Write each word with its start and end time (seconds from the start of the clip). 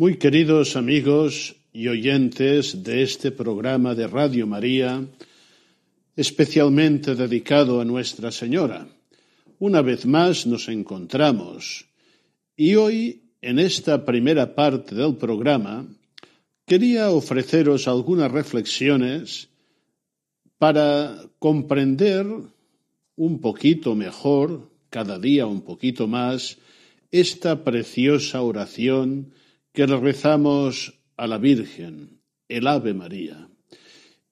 Muy 0.00 0.16
queridos 0.16 0.76
amigos 0.76 1.56
y 1.72 1.88
oyentes 1.88 2.84
de 2.84 3.02
este 3.02 3.32
programa 3.32 3.96
de 3.96 4.06
Radio 4.06 4.46
María, 4.46 5.04
especialmente 6.14 7.16
dedicado 7.16 7.80
a 7.80 7.84
Nuestra 7.84 8.30
Señora, 8.30 8.86
una 9.58 9.82
vez 9.82 10.06
más 10.06 10.46
nos 10.46 10.68
encontramos. 10.68 11.86
Y 12.54 12.76
hoy, 12.76 13.22
en 13.42 13.58
esta 13.58 14.04
primera 14.04 14.54
parte 14.54 14.94
del 14.94 15.16
programa, 15.16 15.84
quería 16.64 17.10
ofreceros 17.10 17.88
algunas 17.88 18.30
reflexiones 18.30 19.48
para 20.58 21.24
comprender 21.40 22.24
un 23.16 23.40
poquito 23.40 23.96
mejor, 23.96 24.70
cada 24.90 25.18
día 25.18 25.46
un 25.46 25.62
poquito 25.62 26.06
más, 26.06 26.56
esta 27.10 27.64
preciosa 27.64 28.42
oración 28.42 29.32
que 29.72 29.86
le 29.86 29.96
rezamos 29.98 31.00
a 31.16 31.26
la 31.26 31.38
Virgen, 31.38 32.20
el 32.48 32.66
Ave 32.66 32.94
María. 32.94 33.48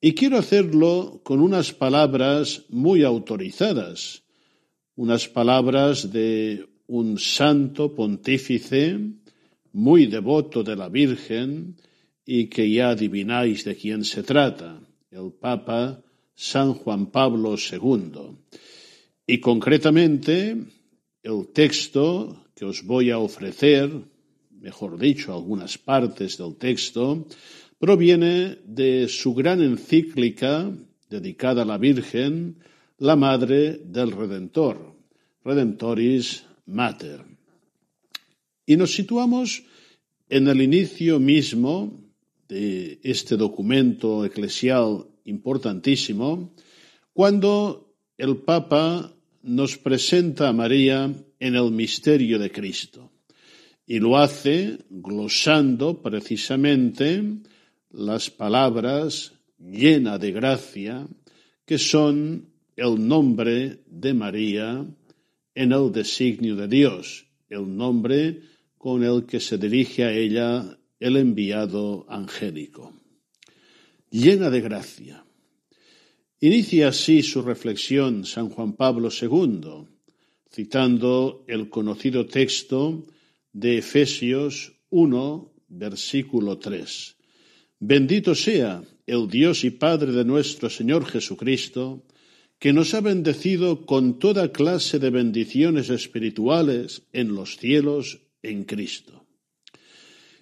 Y 0.01 0.15
quiero 0.15 0.39
hacerlo 0.39 1.20
con 1.25 1.41
unas 1.41 1.73
palabras 1.73 2.65
muy 2.69 3.03
autorizadas, 3.03 4.23
unas 4.95 5.28
palabras 5.28 6.12
de 6.12 6.67
un 6.87 7.19
santo 7.19 7.95
pontífice 7.95 8.98
muy 9.73 10.06
devoto 10.06 10.62
de 10.62 10.77
la 10.77 10.89
Virgen 10.89 11.77
y 12.25 12.47
que 12.47 12.71
ya 12.71 12.91
adivináis 12.91 13.65
de 13.65 13.77
quién 13.77 14.05
se 14.05 14.23
trata, 14.23 14.81
el 15.11 15.33
Papa 15.33 16.03
San 16.34 16.75
Juan 16.75 17.06
Pablo 17.06 17.56
II. 17.56 18.37
Y 19.27 19.41
concretamente, 19.41 20.56
el 21.22 21.49
texto 21.53 22.44
que 22.55 22.65
os 22.65 22.84
voy 22.84 23.10
a 23.10 23.19
ofrecer, 23.19 23.91
mejor 24.66 24.99
dicho, 24.99 25.32
algunas 25.32 25.78
partes 25.78 26.38
del 26.38 26.56
texto, 26.56 27.25
proviene 27.78 28.59
de 28.65 29.06
su 29.06 29.32
gran 29.32 29.62
encíclica 29.62 30.69
dedicada 31.09 31.62
a 31.62 31.65
la 31.65 31.78
Virgen, 31.78 32.59
la 32.99 33.15
Madre 33.15 33.78
del 33.84 34.10
Redentor, 34.10 34.97
Redemptoris 35.44 36.43
Mater. 36.66 37.22
Y 38.66 38.77
nos 38.77 38.93
situamos 38.93 39.62
en 40.28 40.49
el 40.49 40.60
inicio 40.60 41.21
mismo 41.21 41.94
de 42.48 42.98
este 43.04 43.37
documento 43.37 44.25
eclesial 44.25 45.06
importantísimo, 45.27 46.53
cuando 47.12 47.94
el 48.19 48.38
Papa 48.38 49.15
nos 49.43 49.78
presenta 49.78 50.48
a 50.48 50.53
María 50.53 51.15
en 51.38 51.54
el 51.54 51.71
misterio 51.71 52.41
de 52.41 52.50
Cristo. 52.50 53.12
Y 53.86 54.00
lo 54.00 54.16
hace 54.16 54.78
glosando 54.91 56.02
precisamente 56.02 57.22
las 57.91 58.30
palabras 58.30 59.32
llena 59.58 60.19
de 60.19 60.32
gracia 60.32 61.06
que 61.64 61.78
son 61.78 62.48
el 62.76 63.06
nombre 63.06 63.80
de 63.86 64.12
María 64.12 64.86
en 65.54 65.72
el 65.72 65.92
designio 65.92 66.56
de 66.56 66.69
Dios, 66.69 67.26
el 67.48 67.76
nombre 67.76 68.41
con 68.76 69.02
el 69.02 69.24
que 69.24 69.41
se 69.41 69.56
dirige 69.56 70.04
a 70.04 70.12
ella 70.12 70.78
el 71.00 71.16
enviado 71.16 72.06
angélico. 72.08 72.92
Llena 74.10 74.50
de 74.50 74.60
gracia. 74.60 75.24
Inicia 76.41 76.88
así 76.88 77.22
su 77.22 77.42
reflexión 77.42 78.24
San 78.24 78.50
Juan 78.50 78.74
Pablo 78.74 79.08
II, 79.10 79.86
citando 80.50 81.44
el 81.48 81.68
conocido 81.70 82.26
texto 82.26 83.04
de 83.56 83.78
Efesios 83.78 84.75
1, 84.91 85.50
versículo 85.69 86.59
3. 86.59 87.17
Bendito 87.81 88.34
sea 88.34 88.83
el 89.06 89.28
Dios 89.28 89.65
y 89.65 89.71
Padre 89.71 90.12
de 90.12 90.27
nuestro 90.27 90.69
Señor 90.69 91.06
Jesucristo, 91.06 92.05
que 92.59 92.75
nos 92.75 92.93
ha 92.93 93.00
bendecido 93.00 93.87
con 93.87 94.19
toda 94.19 94.53
clase 94.53 94.99
de 94.99 95.09
bendiciones 95.09 95.89
espirituales 95.89 97.03
en 97.15 97.34
los 97.34 97.56
cielos 97.56 98.21
en 98.43 98.65
Cristo. 98.65 99.25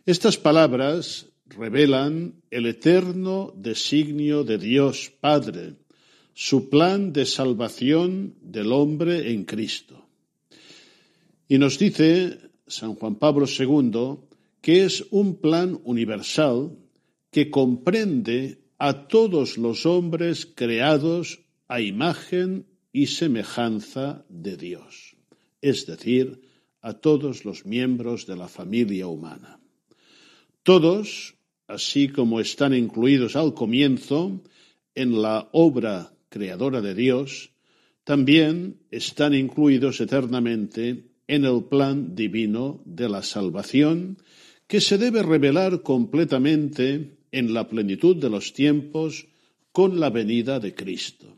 Estas 0.06 0.36
palabras 0.36 1.26
revelan 1.46 2.42
el 2.50 2.66
eterno 2.66 3.54
designio 3.56 4.42
de 4.42 4.58
Dios 4.58 5.12
Padre, 5.20 5.74
su 6.34 6.68
plan 6.68 7.12
de 7.12 7.26
salvación 7.26 8.34
del 8.42 8.72
hombre 8.72 9.30
en 9.30 9.44
Cristo. 9.44 10.04
Y 11.46 11.58
nos 11.58 11.78
dice 11.78 12.43
San 12.66 12.94
Juan 12.94 13.16
Pablo 13.16 13.46
II 13.46 14.18
que 14.64 14.84
es 14.84 15.04
un 15.10 15.42
plan 15.42 15.78
universal 15.84 16.72
que 17.30 17.50
comprende 17.50 18.64
a 18.78 19.08
todos 19.08 19.58
los 19.58 19.84
hombres 19.84 20.46
creados 20.46 21.44
a 21.68 21.82
imagen 21.82 22.64
y 22.90 23.08
semejanza 23.08 24.24
de 24.30 24.56
Dios, 24.56 25.16
es 25.60 25.84
decir, 25.84 26.40
a 26.80 26.94
todos 26.94 27.44
los 27.44 27.66
miembros 27.66 28.26
de 28.26 28.36
la 28.36 28.48
familia 28.48 29.06
humana. 29.06 29.60
Todos, 30.62 31.34
así 31.66 32.08
como 32.08 32.40
están 32.40 32.72
incluidos 32.72 33.36
al 33.36 33.52
comienzo 33.52 34.40
en 34.94 35.20
la 35.20 35.50
obra 35.52 36.14
creadora 36.30 36.80
de 36.80 36.94
Dios, 36.94 37.52
también 38.02 38.80
están 38.90 39.34
incluidos 39.34 40.00
eternamente 40.00 41.04
en 41.26 41.44
el 41.44 41.64
plan 41.64 42.14
divino 42.14 42.82
de 42.84 43.08
la 43.08 43.22
salvación 43.22 44.18
que 44.66 44.80
se 44.80 44.98
debe 44.98 45.22
revelar 45.22 45.82
completamente 45.82 47.16
en 47.32 47.54
la 47.54 47.68
plenitud 47.68 48.16
de 48.16 48.30
los 48.30 48.52
tiempos 48.52 49.26
con 49.72 49.98
la 50.00 50.10
venida 50.10 50.60
de 50.60 50.74
Cristo. 50.74 51.36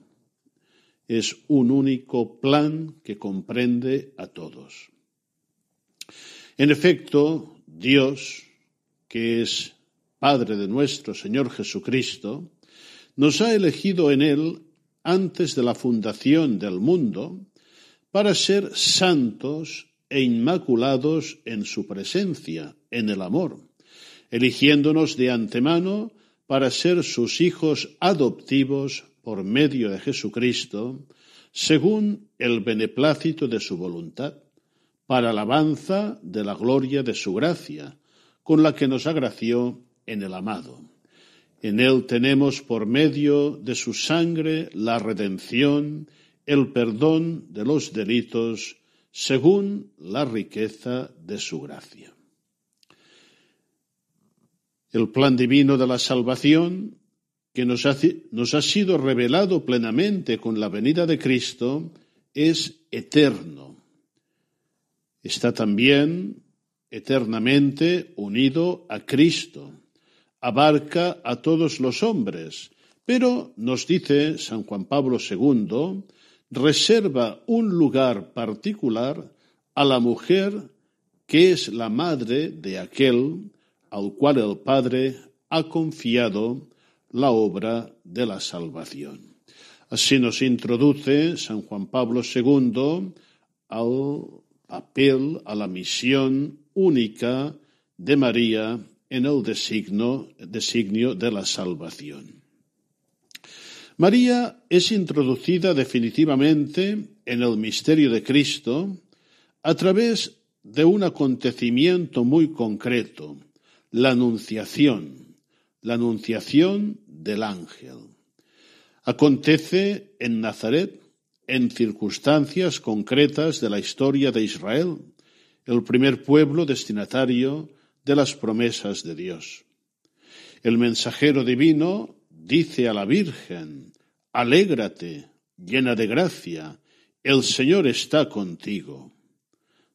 Es 1.09 1.37
un 1.49 1.71
único 1.71 2.41
plan 2.41 2.97
que 3.03 3.19
comprende 3.19 4.12
a 4.19 4.27
todos. 4.27 4.91
En 6.59 6.71
efecto, 6.71 7.56
Dios, 7.67 8.43
que 9.09 9.43
es 9.43 9.75
Padre 10.19 10.56
de 10.56 10.69
nuestro 10.69 11.15
Señor 11.15 11.50
Jesucristo, 11.50 12.50
nos 13.15 13.41
ha 13.41 13.55
elegido 13.55 14.11
en 14.11 14.23
Él 14.23 14.62
antes 15.03 15.55
de 15.55 15.62
la 15.62 15.75
fundación 15.75 16.59
del 16.59 16.81
mundo 16.81 17.41
para 18.17 18.35
ser 18.35 18.75
santos 18.75 19.89
e 20.09 20.23
inmaculados 20.23 21.41
en 21.45 21.67
su 21.67 21.87
presencia, 21.87 22.75
en 22.91 23.11
el 23.11 23.21
amor, 23.21 23.61
eligiéndonos 24.31 25.19
de 25.19 25.31
antemano 25.31 26.13
para 26.47 26.71
ser 26.71 27.05
sus 27.05 27.43
hijos 27.43 27.91
adoptivos 28.01 29.05
por 29.21 29.45
medio 29.45 29.91
de 29.91 30.01
Jesucristo, 30.01 31.05
según 31.53 32.31
el 32.39 32.61
beneplácito 32.61 33.49
de 33.49 33.61
su 33.61 33.77
voluntad, 33.77 34.33
para 35.07 35.29
alabanza 35.29 36.19
de 36.23 36.43
la 36.43 36.55
gloria 36.55 37.03
de 37.03 37.12
su 37.12 37.35
gracia, 37.35 37.99
con 38.43 38.62
la 38.62 38.75
que 38.75 38.89
nos 38.89 39.07
agració 39.07 39.83
en 40.07 40.23
el 40.23 40.33
amado. 40.33 40.81
En 41.61 41.81
él 41.81 42.07
tenemos 42.07 42.62
por 42.62 42.87
medio 42.87 43.59
de 43.62 43.75
su 43.75 43.93
sangre 43.93 44.71
la 44.73 44.99
redención, 44.99 46.09
el 46.47 46.73
perdón 46.73 47.47
de 47.51 47.65
los 47.65 47.93
delitos, 47.93 48.77
según 49.11 49.93
la 49.99 50.25
riqueza 50.25 51.11
de 51.25 51.39
su 51.39 51.61
gracia. 51.61 52.15
El 54.93 55.11
plan 55.11 55.37
divino 55.37 55.77
de 55.77 55.87
la 55.87 55.99
salvación 55.99 56.99
que 57.53 57.65
nos 57.65 57.87
ha, 57.87 58.63
sido 58.63 58.99
revelado 58.99 59.65
plenamente 59.65 60.37
con 60.37 60.61
la 60.61 60.69
venida 60.69 61.07
de 61.07 61.19
Cristo 61.19 61.91
es 62.35 62.83
eterno. 62.91 63.83
Está 65.23 65.55
también 65.55 66.43
eternamente 66.91 68.13
unido 68.17 68.85
a 68.91 69.01
Cristo. 69.01 69.73
Abarca 70.41 71.19
a 71.25 71.37
todos 71.41 71.81
los 71.81 72.03
hombres, 72.03 72.73
pero 73.07 73.55
nos 73.57 73.87
dice 73.87 74.37
San 74.37 74.65
Juan 74.65 74.85
Pablo 74.85 75.17
II, 75.19 76.05
reserva 76.51 77.43
un 77.47 77.69
lugar 77.71 78.33
particular 78.33 79.33
a 79.75 79.85
la 79.85 79.99
mujer 79.99 80.71
que 81.27 81.53
es 81.53 81.69
la 81.69 81.89
madre 81.89 82.51
de 82.51 82.79
aquel 82.79 83.51
al 83.91 84.15
cual 84.15 84.39
el 84.39 84.59
Padre 84.59 85.17
ha 85.49 85.65
confiado 85.65 86.69
la 87.11 87.31
obra 87.31 87.95
de 88.05 88.27
la 88.27 88.41
salvación. 88.41 89.37
Así 89.89 90.19
nos 90.19 90.43
introduce 90.43 91.37
San 91.37 91.63
Juan 91.63 91.87
Pablo 91.87 92.23
II 92.23 93.13
al 93.69 94.27
papel, 94.67 95.41
a 95.45 95.55
la 95.55 95.69
misión 95.69 96.59
única 96.75 97.55
de 97.97 98.17
María 98.17 98.81
en 99.09 99.27
el 99.27 99.43
designio, 99.43 100.29
designio 100.39 101.15
de 101.15 101.31
la 101.31 101.47
salvación. 101.47 102.43
María 103.99 104.63
es 104.69 104.93
introducida 104.93 105.73
definitivamente 105.73 106.99
en 107.25 107.43
el 107.43 107.57
misterio 107.57 108.11
de 108.11 108.23
Cristo 108.23 108.95
a 109.63 109.75
través 109.75 110.37
de 110.63 110.85
un 110.85 111.03
acontecimiento 111.03 112.23
muy 112.23 112.53
concreto, 112.53 113.39
la 113.91 114.11
anunciación, 114.11 115.39
la 115.81 115.95
anunciación 115.95 117.01
del 117.07 117.43
ángel. 117.43 117.97
Acontece 119.03 120.15
en 120.19 120.43
Nazaret 120.43 121.01
en 121.47 121.71
circunstancias 121.71 122.81
concretas 122.81 123.61
de 123.63 123.71
la 123.71 123.79
historia 123.79 124.31
de 124.31 124.43
Israel, 124.43 124.99
el 125.65 125.83
primer 125.85 126.23
pueblo 126.23 126.67
destinatario 126.67 127.71
de 128.05 128.15
las 128.15 128.35
promesas 128.35 129.05
de 129.05 129.15
Dios. 129.15 129.65
El 130.63 130.77
mensajero 130.77 131.45
divino 131.45 132.16
dice 132.47 132.89
a 132.89 132.95
la 132.95 133.05
Virgen, 133.05 133.93
Alégrate, 134.33 135.31
llena 135.57 135.97
de 135.97 136.07
gracia, 136.07 136.79
el 137.25 137.43
Señor 137.43 137.89
está 137.89 138.29
contigo. 138.29 139.13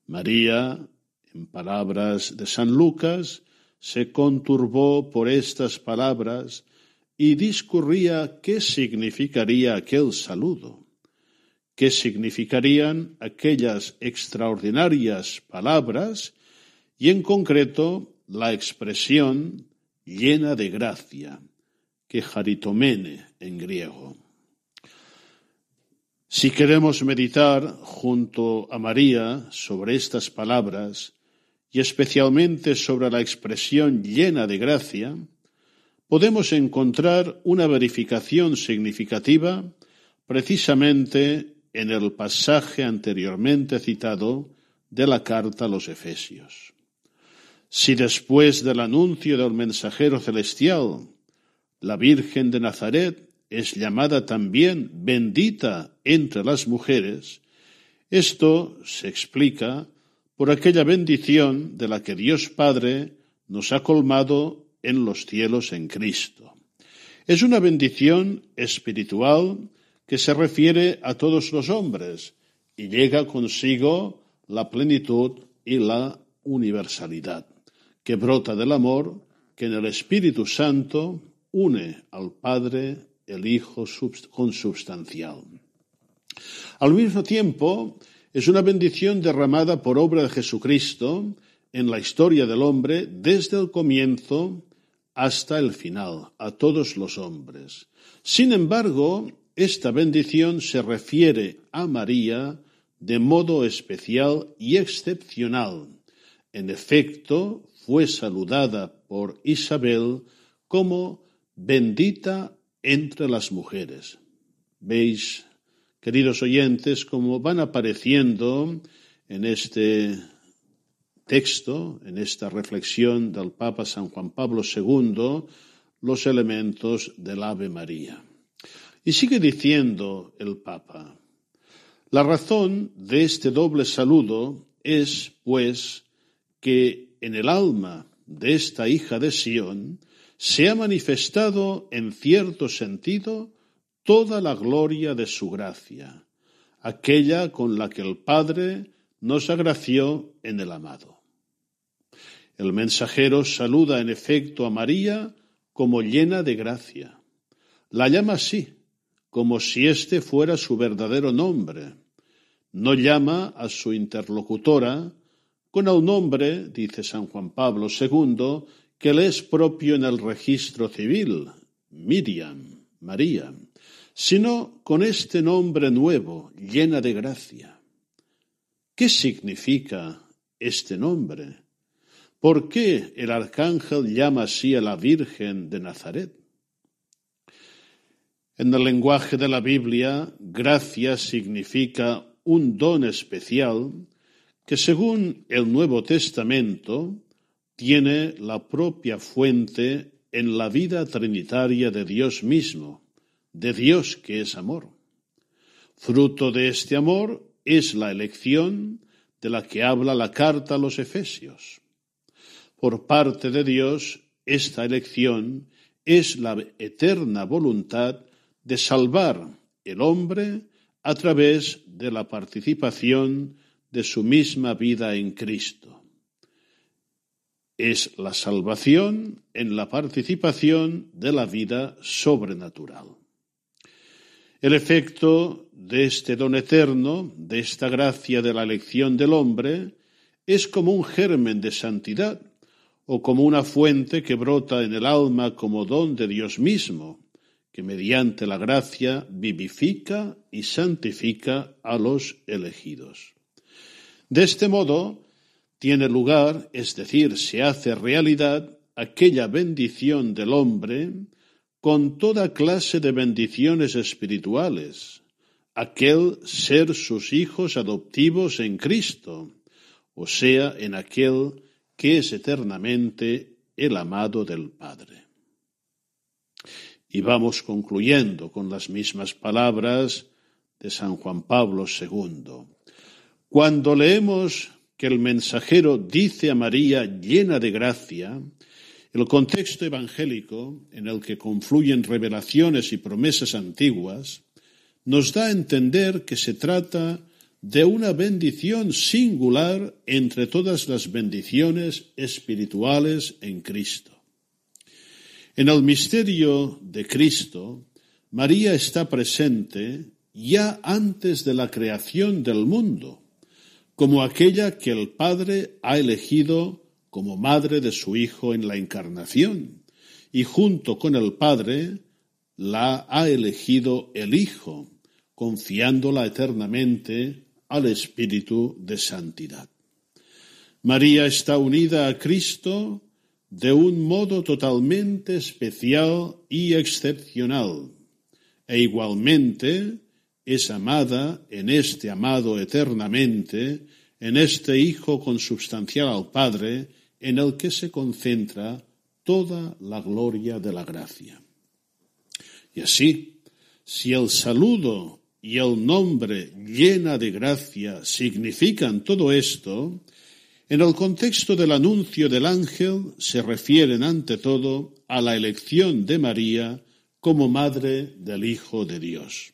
María, 0.06 0.86
en 1.34 1.46
palabras 1.46 2.36
de 2.36 2.46
San 2.46 2.70
Lucas, 2.70 3.44
se 3.80 4.12
conturbó 4.12 5.10
por 5.10 5.30
estas 5.30 5.80
palabras 5.80 6.66
y 7.18 7.36
discurría 7.36 8.40
qué 8.44 8.60
significaría 8.60 9.76
aquel 9.76 10.12
saludo, 10.12 10.86
qué 11.76 11.90
significarían 11.90 13.16
aquellas 13.22 13.96
extraordinarias 14.02 15.42
palabras 15.48 16.34
y 16.98 17.12
en 17.12 17.22
concreto 17.22 18.14
la 18.28 18.52
expresión 18.52 19.68
llena 20.04 20.56
de 20.56 20.70
gracia, 20.70 21.40
que 22.12 22.22
en 23.40 23.58
griego. 23.58 24.18
Si 26.28 26.52
queremos 26.52 27.02
meditar 27.04 27.78
junto 27.80 28.68
a 28.70 28.78
María 28.78 29.48
sobre 29.52 29.96
estas 29.96 30.30
palabras, 30.30 31.14
y 31.72 31.80
especialmente 31.80 32.76
sobre 32.76 33.10
la 33.10 33.22
expresión 33.22 34.04
llena 34.04 34.46
de 34.46 34.58
gracia, 34.58 35.16
podemos 36.10 36.52
encontrar 36.52 37.40
una 37.46 37.66
verificación 37.66 38.58
significativa 38.58 39.64
precisamente 40.28 41.56
en 41.72 41.92
el 41.92 42.12
pasaje 42.12 42.84
anteriormente 42.84 43.80
citado 43.80 44.50
de 44.90 45.08
la 45.08 45.24
carta 45.24 45.64
a 45.64 45.70
los 45.70 45.88
Efesios. 45.88 46.74
Si 47.70 47.96
después 47.96 48.66
del 48.66 48.82
anuncio 48.82 49.38
del 49.38 49.54
mensajero 49.54 50.20
celestial, 50.20 51.08
la 51.82 51.98
Virgen 51.98 52.52
de 52.52 52.60
Nazaret 52.60 53.28
es 53.50 53.74
llamada 53.74 54.26
también 54.26 54.90
bendita 54.94 55.94
entre 56.06 56.44
las 56.44 56.68
mujeres, 56.68 57.42
esto 58.10 58.78
se 58.86 59.08
explica 59.08 59.88
por 60.38 60.52
aquella 60.52 60.84
bendición 60.84 61.78
de 61.78 61.88
la 61.88 62.02
que 62.02 62.16
Dios 62.16 62.50
Padre 62.50 63.14
nos 63.48 63.72
ha 63.72 63.84
colmado 63.84 64.66
en 64.84 65.06
los 65.06 65.26
cielos 65.26 65.74
en 65.74 65.88
Cristo. 65.88 66.54
Es 67.28 67.42
una 67.42 67.60
bendición 67.60 68.44
espiritual 68.56 69.70
que 70.08 70.18
se 70.18 70.34
refiere 70.34 71.00
a 71.04 71.16
todos 71.16 71.52
los 71.52 71.70
hombres 71.70 72.34
y 72.76 72.90
llega 72.90 73.28
consigo 73.28 74.24
la 74.48 74.70
plenitud 74.70 75.44
y 75.64 75.78
la 75.78 76.20
universalidad, 76.44 77.46
que 78.04 78.16
brota 78.16 78.56
del 78.56 78.72
amor 78.72 79.22
que 79.56 79.66
en 79.66 79.74
el 79.74 79.86
Espíritu 79.86 80.46
Santo 80.46 81.22
une 81.52 82.04
al 82.12 82.32
Padre, 82.32 82.98
el 83.28 83.46
Hijo 83.46 83.86
consubstancial. 84.30 85.44
Al 86.80 86.94
mismo 86.94 87.24
tiempo, 87.24 88.00
es 88.34 88.48
una 88.48 88.62
bendición 88.62 89.22
derramada 89.22 89.82
por 89.82 89.98
obra 89.98 90.24
de 90.24 90.30
Jesucristo 90.30 91.36
en 91.74 91.90
la 91.90 92.00
historia 92.00 92.46
del 92.46 92.62
hombre 92.62 93.08
desde 93.08 93.60
el 93.60 93.72
comienzo 93.72 94.64
hasta 95.14 95.60
el 95.60 95.74
final, 95.74 96.32
a 96.38 96.52
todos 96.52 96.96
los 96.96 97.18
hombres. 97.18 97.88
Sin 98.24 98.54
embargo, 98.54 99.30
esta 99.56 99.92
bendición 99.92 100.62
se 100.62 100.82
refiere 100.82 101.60
a 101.72 101.88
María 101.88 102.60
de 103.00 103.20
modo 103.20 103.66
especial 103.66 104.48
y 104.58 104.78
excepcional. 104.78 105.90
En 106.54 106.70
efecto, 106.70 107.64
fue 107.86 108.08
saludada 108.08 108.94
por 109.08 109.40
Isabel 109.44 110.22
como 110.68 111.22
bendita 111.56 112.56
entre 112.84 113.30
las 113.30 113.52
mujeres. 113.52 114.20
¿Veis 114.80 115.46
queridos 116.02 116.42
oyentes, 116.42 117.06
como 117.06 117.40
van 117.40 117.60
apareciendo 117.60 118.82
en 119.30 119.46
este 119.46 120.18
texto, 121.28 122.02
en 122.04 122.18
esta 122.18 122.50
reflexión 122.50 123.32
del 123.32 123.52
Papa 123.52 123.86
San 123.86 124.10
Juan 124.10 124.32
Pablo 124.32 124.64
II, 124.64 125.46
los 126.02 126.26
elementos 126.26 127.14
del 127.18 127.44
Ave 127.44 127.70
María. 127.70 128.22
Y 129.06 129.14
sigue 129.14 129.40
diciendo 129.40 130.36
el 130.40 130.58
Papa, 130.58 131.18
la 132.10 132.24
razón 132.24 132.92
de 132.96 133.24
este 133.24 133.52
doble 133.52 133.86
saludo 133.86 134.68
es, 134.84 135.32
pues, 135.44 136.04
que 136.60 137.16
en 137.22 137.36
el 137.36 137.48
alma 137.48 138.08
de 138.26 138.54
esta 138.56 138.90
hija 138.90 139.20
de 139.20 139.32
Sión 139.32 140.00
se 140.42 140.70
ha 140.70 140.74
manifestado 140.74 141.88
en 141.92 142.12
cierto 142.12 142.68
sentido 142.68 143.54
toda 144.02 144.42
la 144.42 144.56
gloria 144.56 145.14
de 145.14 145.28
su 145.28 145.52
gracia, 145.52 146.26
aquella 146.80 147.52
con 147.52 147.78
la 147.78 147.92
que 147.92 148.02
el 148.02 148.18
Padre 148.18 148.90
nos 149.20 149.52
agració 149.52 150.34
en 150.42 150.60
el 150.60 150.72
amado. 150.72 151.22
El 152.58 152.74
mensajero 152.74 153.46
saluda 153.46 154.02
en 154.02 154.10
efecto 154.10 154.66
a 154.66 154.72
María 154.72 155.36
como 155.74 156.02
llena 156.02 156.42
de 156.42 156.56
gracia. 156.56 157.22
La 157.92 158.08
llama 158.08 158.34
así, 158.34 158.80
como 159.30 159.60
si 159.60 159.86
éste 159.86 160.22
fuera 160.22 160.58
su 160.58 160.76
verdadero 160.76 161.32
nombre. 161.32 161.94
No 162.72 162.96
llama 162.96 163.54
a 163.56 163.70
su 163.70 163.94
interlocutora 163.94 165.14
con 165.70 165.88
el 165.88 166.04
nombre, 166.04 166.68
dice 166.70 167.04
San 167.04 167.28
Juan 167.28 167.52
Pablo 167.52 167.90
II, 167.90 168.66
que 169.02 169.14
le 169.14 169.26
es 169.26 169.42
propio 169.42 169.96
en 169.96 170.04
el 170.04 170.20
registro 170.20 170.88
civil, 170.88 171.50
Miriam, 171.90 172.86
María 173.00 173.54
sino 174.14 174.82
con 174.84 175.04
este 175.04 175.42
nombre 175.42 175.90
nuevo, 175.90 176.52
llena 176.56 177.02
de 177.02 177.14
gracia. 177.14 177.80
¿Qué 178.96 179.10
significa 179.10 180.22
este 180.60 180.98
nombre? 180.98 181.64
¿Por 182.40 182.70
qué 182.70 183.14
el 183.16 183.32
arcángel 183.32 184.14
llama 184.14 184.44
así 184.44 184.76
a 184.76 184.82
la 184.82 184.96
Virgen 184.96 185.70
de 185.70 185.80
Nazaret? 185.80 186.34
En 188.58 188.74
el 188.74 188.84
lenguaje 188.84 189.38
de 189.38 189.48
la 189.48 189.60
Biblia, 189.60 190.32
gracia 190.40 191.18
significa 191.18 192.28
un 192.44 192.78
don 192.78 193.04
especial 193.04 193.92
que 194.66 194.78
según 194.78 195.46
el 195.50 195.72
Nuevo 195.72 196.04
Testamento 196.04 197.16
tiene 197.82 198.36
la 198.38 198.68
propia 198.68 199.18
fuente 199.18 200.12
en 200.32 200.56
la 200.56 200.70
vida 200.70 201.04
trinitaria 201.08 201.90
de 201.90 202.06
Dios 202.06 202.44
mismo 202.44 203.02
de 203.54 203.74
Dios 203.74 204.18
que 204.18 204.42
es 204.42 204.56
amor. 204.56 204.88
Fruto 205.96 206.52
de 206.52 206.68
este 206.68 206.96
amor 206.96 207.44
es 207.66 207.96
la 207.96 208.12
elección 208.12 209.02
de 209.42 209.50
la 209.50 209.64
que 209.64 209.82
habla 209.82 210.14
la 210.14 210.30
carta 210.30 210.76
a 210.76 210.78
los 210.78 211.00
Efesios. 211.00 211.82
Por 212.80 213.08
parte 213.08 213.50
de 213.50 213.64
Dios, 213.64 214.20
esta 214.46 214.86
elección 214.86 215.68
es 216.06 216.38
la 216.38 216.64
eterna 216.78 217.46
voluntad 217.46 218.20
de 218.64 218.78
salvar 218.78 219.58
el 219.84 220.02
hombre 220.02 220.68
a 221.02 221.16
través 221.16 221.82
de 221.88 222.12
la 222.12 222.28
participación 222.28 223.58
de 223.90 224.04
su 224.04 224.22
misma 224.22 224.76
vida 224.76 225.16
en 225.16 225.32
Cristo. 225.32 226.01
Es 227.82 228.16
la 228.20 228.32
salvación 228.32 229.42
en 229.56 229.76
la 229.76 229.90
participación 229.90 231.10
de 231.14 231.32
la 231.32 231.48
vida 231.48 231.98
sobrenatural. 232.00 233.08
El 234.62 234.76
efecto 234.76 235.68
de 235.72 236.06
este 236.06 236.36
don 236.36 236.54
eterno, 236.54 237.34
de 237.36 237.58
esta 237.58 237.90
gracia 237.90 238.44
de 238.44 238.54
la 238.54 238.62
elección 238.62 239.18
del 239.18 239.34
hombre, 239.34 239.96
es 240.46 240.68
como 240.68 240.94
un 240.94 241.04
germen 241.04 241.60
de 241.60 241.72
santidad 241.72 242.40
o 243.08 243.24
como 243.24 243.42
una 243.46 243.64
fuente 243.64 244.22
que 244.22 244.36
brota 244.36 244.84
en 244.84 244.94
el 244.94 245.08
alma 245.08 245.56
como 245.56 245.84
don 245.84 246.16
de 246.16 246.28
Dios 246.28 246.60
mismo, 246.60 247.20
que 247.72 247.82
mediante 247.82 248.46
la 248.46 248.60
gracia 248.60 249.26
vivifica 249.28 250.38
y 250.52 250.62
santifica 250.62 251.74
a 251.82 251.98
los 251.98 252.44
elegidos. 252.46 253.34
De 254.30 254.44
este 254.44 254.68
modo, 254.68 255.31
tiene 255.82 256.08
lugar, 256.08 256.70
es 256.74 256.96
decir, 256.96 257.40
se 257.40 257.64
hace 257.64 257.96
realidad 257.96 258.78
aquella 258.96 259.48
bendición 259.48 260.36
del 260.36 260.54
hombre 260.54 261.12
con 261.80 262.20
toda 262.20 262.54
clase 262.54 263.00
de 263.00 263.12
bendiciones 263.12 263.96
espirituales, 263.96 265.24
aquel 265.74 266.38
ser 266.46 266.94
sus 266.94 267.34
hijos 267.34 267.78
adoptivos 267.78 268.60
en 268.60 268.78
Cristo, 268.78 269.52
o 270.14 270.28
sea, 270.28 270.76
en 270.78 270.94
aquel 270.94 271.64
que 271.96 272.20
es 272.20 272.32
eternamente 272.32 273.58
el 273.76 273.98
amado 273.98 274.46
del 274.46 274.70
Padre. 274.70 275.26
Y 277.10 277.22
vamos 277.22 277.64
concluyendo 277.64 278.52
con 278.52 278.70
las 278.70 278.88
mismas 278.88 279.34
palabras 279.34 280.28
de 280.80 280.92
San 280.92 281.16
Juan 281.16 281.42
Pablo 281.42 281.86
II. 281.88 282.68
Cuando 283.50 283.96
leemos 283.96 284.70
que 285.02 285.08
el 285.08 285.18
mensajero 285.18 285.98
dice 285.98 286.52
a 286.52 286.54
María 286.54 287.06
llena 287.06 287.58
de 287.58 287.72
gracia, 287.72 288.40
el 289.14 289.26
contexto 289.26 289.84
evangélico 289.84 290.80
en 290.92 291.08
el 291.08 291.20
que 291.22 291.40
confluyen 291.40 292.04
revelaciones 292.04 292.94
y 292.94 292.98
promesas 292.98 293.56
antiguas 293.56 294.44
nos 295.04 295.34
da 295.34 295.48
a 295.48 295.52
entender 295.52 296.24
que 296.24 296.38
se 296.38 296.54
trata 296.54 297.20
de 297.62 297.84
una 297.84 298.14
bendición 298.14 298.94
singular 298.94 299.96
entre 300.06 300.46
todas 300.46 300.88
las 300.88 301.12
bendiciones 301.12 302.14
espirituales 302.16 303.38
en 303.42 303.62
Cristo. 303.62 304.12
En 305.56 305.68
el 305.68 305.82
misterio 305.82 306.78
de 306.80 307.08
Cristo, 307.08 307.88
María 308.30 308.76
está 308.76 309.10
presente 309.10 310.12
ya 310.32 310.80
antes 310.84 311.44
de 311.44 311.56
la 311.56 311.72
creación 311.72 312.44
del 312.44 312.68
mundo, 312.68 313.21
como 313.96 314.24
aquella 314.24 314.78
que 314.78 314.92
el 314.92 315.10
Padre 315.10 315.78
ha 315.82 315.98
elegido 315.98 316.84
como 317.10 317.38
madre 317.38 317.82
de 317.82 317.92
su 317.92 318.16
Hijo 318.16 318.54
en 318.54 318.68
la 318.68 318.78
encarnación, 318.78 319.84
y 320.32 320.44
junto 320.44 320.98
con 320.98 321.16
el 321.16 321.34
Padre 321.34 322.00
la 322.56 323.06
ha 323.10 323.30
elegido 323.30 324.12
el 324.14 324.34
Hijo, 324.34 324.90
confiándola 325.36 326.26
eternamente 326.26 327.46
al 327.68 327.86
Espíritu 327.86 328.76
de 328.80 328.98
Santidad. 328.98 329.70
María 330.84 331.26
está 331.26 331.58
unida 331.58 332.08
a 332.08 332.18
Cristo 332.18 333.02
de 333.50 333.74
un 333.74 334.02
modo 334.02 334.44
totalmente 334.44 335.36
especial 335.36 336.38
y 336.48 336.74
excepcional, 336.74 337.92
e 338.68 338.80
igualmente 338.80 340.00
es 340.46 340.70
amada 340.72 341.46
en 341.50 341.70
este 341.70 342.10
amado 342.10 342.60
eternamente, 342.60 343.86
en 344.20 344.38
este 344.38 344.78
Hijo 344.78 345.20
consubstancial 345.20 346.08
al 346.08 346.32
Padre, 346.32 346.90
en 347.20 347.38
el 347.38 347.58
que 347.58 347.72
se 347.72 347.92
concentra 347.92 348.84
toda 349.24 349.76
la 349.80 350.02
gloria 350.02 350.60
de 350.60 350.74
la 350.74 350.84
gracia. 350.84 351.42
Y 352.74 352.82
así, 352.82 353.42
si 353.84 354.14
el 354.14 354.30
saludo 354.30 355.22
y 355.42 355.58
el 355.58 355.86
nombre 355.86 356.54
llena 356.66 357.18
de 357.18 357.32
gracia 357.32 358.04
significan 358.06 359.04
todo 359.04 359.32
esto, 359.32 360.02
en 360.70 360.82
el 360.82 360.96
contexto 360.96 361.56
del 361.56 361.74
anuncio 361.74 362.30
del 362.30 362.46
ángel 362.46 363.14
se 363.18 363.42
refieren 363.42 364.04
ante 364.04 364.38
todo 364.38 364.96
a 365.08 365.22
la 365.22 365.36
elección 365.36 366.06
de 366.06 366.18
María 366.18 366.84
como 367.20 367.50
madre 367.50 368.14
del 368.18 368.46
Hijo 368.46 368.86
de 368.86 369.00
Dios. 369.00 369.52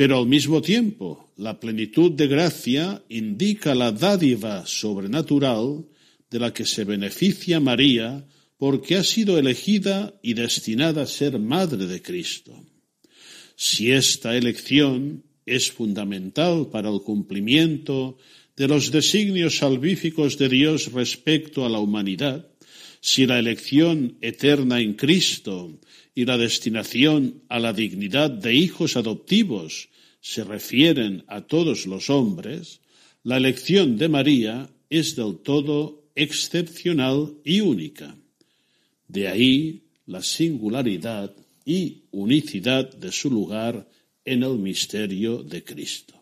Pero 0.00 0.16
al 0.16 0.26
mismo 0.26 0.62
tiempo, 0.62 1.30
la 1.36 1.60
plenitud 1.60 2.12
de 2.12 2.26
gracia 2.26 3.04
indica 3.10 3.74
la 3.74 3.92
dádiva 3.92 4.64
sobrenatural 4.64 5.84
de 6.30 6.38
la 6.38 6.54
que 6.54 6.64
se 6.64 6.84
beneficia 6.84 7.60
María 7.60 8.24
porque 8.56 8.96
ha 8.96 9.04
sido 9.04 9.36
elegida 9.38 10.18
y 10.22 10.32
destinada 10.32 11.02
a 11.02 11.06
ser 11.06 11.38
madre 11.38 11.84
de 11.86 12.00
Cristo. 12.00 12.64
Si 13.56 13.92
esta 13.92 14.34
elección 14.38 15.22
es 15.44 15.70
fundamental 15.70 16.70
para 16.72 16.88
el 16.88 17.02
cumplimiento 17.02 18.16
de 18.56 18.68
los 18.68 18.90
designios 18.90 19.58
salvíficos 19.58 20.38
de 20.38 20.48
Dios 20.48 20.92
respecto 20.92 21.66
a 21.66 21.68
la 21.68 21.78
humanidad, 21.78 22.48
si 23.02 23.26
la 23.26 23.38
elección 23.38 24.16
eterna 24.22 24.80
en 24.80 24.94
Cristo 24.94 25.78
y 26.14 26.24
la 26.24 26.36
destinación 26.36 27.42
a 27.48 27.58
la 27.58 27.72
dignidad 27.72 28.30
de 28.30 28.54
hijos 28.54 28.96
adoptivos 28.96 29.88
se 30.20 30.44
refieren 30.44 31.24
a 31.28 31.42
todos 31.42 31.86
los 31.86 32.10
hombres, 32.10 32.80
la 33.22 33.36
elección 33.36 33.96
de 33.96 34.08
María 34.08 34.70
es 34.88 35.16
del 35.16 35.38
todo 35.38 36.10
excepcional 36.14 37.34
y 37.44 37.60
única. 37.60 38.16
De 39.08 39.28
ahí 39.28 39.82
la 40.06 40.22
singularidad 40.22 41.34
y 41.64 42.04
unicidad 42.10 42.90
de 42.94 43.12
su 43.12 43.30
lugar 43.30 43.88
en 44.24 44.42
el 44.42 44.58
misterio 44.58 45.42
de 45.42 45.62
Cristo. 45.62 46.14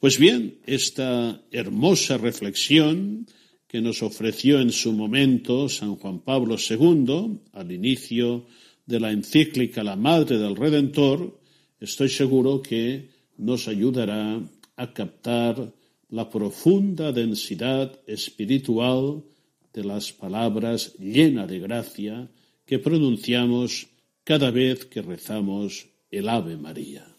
Pues 0.00 0.18
bien, 0.18 0.58
esta 0.66 1.40
hermosa 1.50 2.18
reflexión 2.18 3.26
que 3.68 3.80
nos 3.80 4.02
ofreció 4.02 4.60
en 4.60 4.72
su 4.72 4.92
momento 4.92 5.68
San 5.68 5.96
Juan 5.96 6.20
Pablo 6.20 6.56
II 6.58 7.40
al 7.52 7.72
inicio 7.72 8.46
de 8.86 9.00
la 9.00 9.10
encíclica 9.10 9.82
La 9.82 9.96
Madre 9.96 10.38
del 10.38 10.56
Redentor, 10.56 11.40
estoy 11.80 12.08
seguro 12.08 12.62
que 12.62 13.10
nos 13.36 13.68
ayudará 13.68 14.40
a 14.76 14.92
captar 14.92 15.72
la 16.08 16.28
profunda 16.28 17.12
densidad 17.12 17.98
espiritual 18.06 19.24
de 19.72 19.84
las 19.84 20.12
palabras 20.12 20.94
llenas 20.98 21.48
de 21.48 21.58
gracia 21.58 22.30
que 22.66 22.78
pronunciamos 22.78 23.88
cada 24.24 24.50
vez 24.50 24.84
que 24.86 25.02
rezamos 25.02 25.88
el 26.10 26.28
Ave 26.28 26.56
María. 26.56 27.11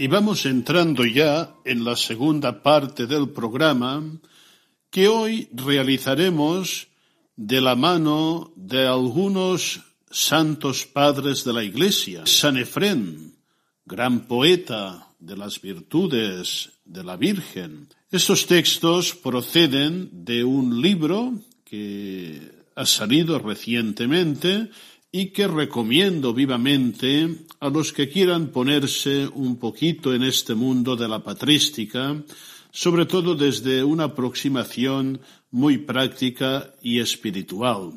Y 0.00 0.06
vamos 0.06 0.46
entrando 0.46 1.04
ya 1.04 1.56
en 1.62 1.84
la 1.84 1.94
segunda 1.94 2.62
parte 2.62 3.06
del 3.06 3.28
programa 3.28 4.02
que 4.88 5.08
hoy 5.08 5.46
realizaremos 5.52 6.88
de 7.36 7.60
la 7.60 7.74
mano 7.74 8.50
de 8.56 8.86
algunos 8.86 9.82
santos 10.10 10.86
padres 10.86 11.44
de 11.44 11.52
la 11.52 11.62
Iglesia. 11.62 12.22
San 12.24 12.56
Efrén, 12.56 13.36
gran 13.84 14.20
poeta 14.20 15.12
de 15.18 15.36
las 15.36 15.60
virtudes 15.60 16.70
de 16.86 17.04
la 17.04 17.18
Virgen. 17.18 17.88
Estos 18.10 18.46
textos 18.46 19.14
proceden 19.14 20.24
de 20.24 20.44
un 20.44 20.80
libro 20.80 21.34
que 21.62 22.40
ha 22.74 22.86
salido 22.86 23.38
recientemente 23.38 24.70
y 25.12 25.26
que 25.26 25.48
recomiendo 25.48 26.32
vivamente 26.32 27.46
a 27.58 27.68
los 27.68 27.92
que 27.92 28.08
quieran 28.08 28.48
ponerse 28.48 29.26
un 29.26 29.58
poquito 29.58 30.14
en 30.14 30.22
este 30.22 30.54
mundo 30.54 30.94
de 30.94 31.08
la 31.08 31.22
patrística, 31.22 32.22
sobre 32.70 33.06
todo 33.06 33.34
desde 33.34 33.82
una 33.82 34.04
aproximación 34.04 35.20
muy 35.50 35.78
práctica 35.78 36.72
y 36.80 37.00
espiritual. 37.00 37.92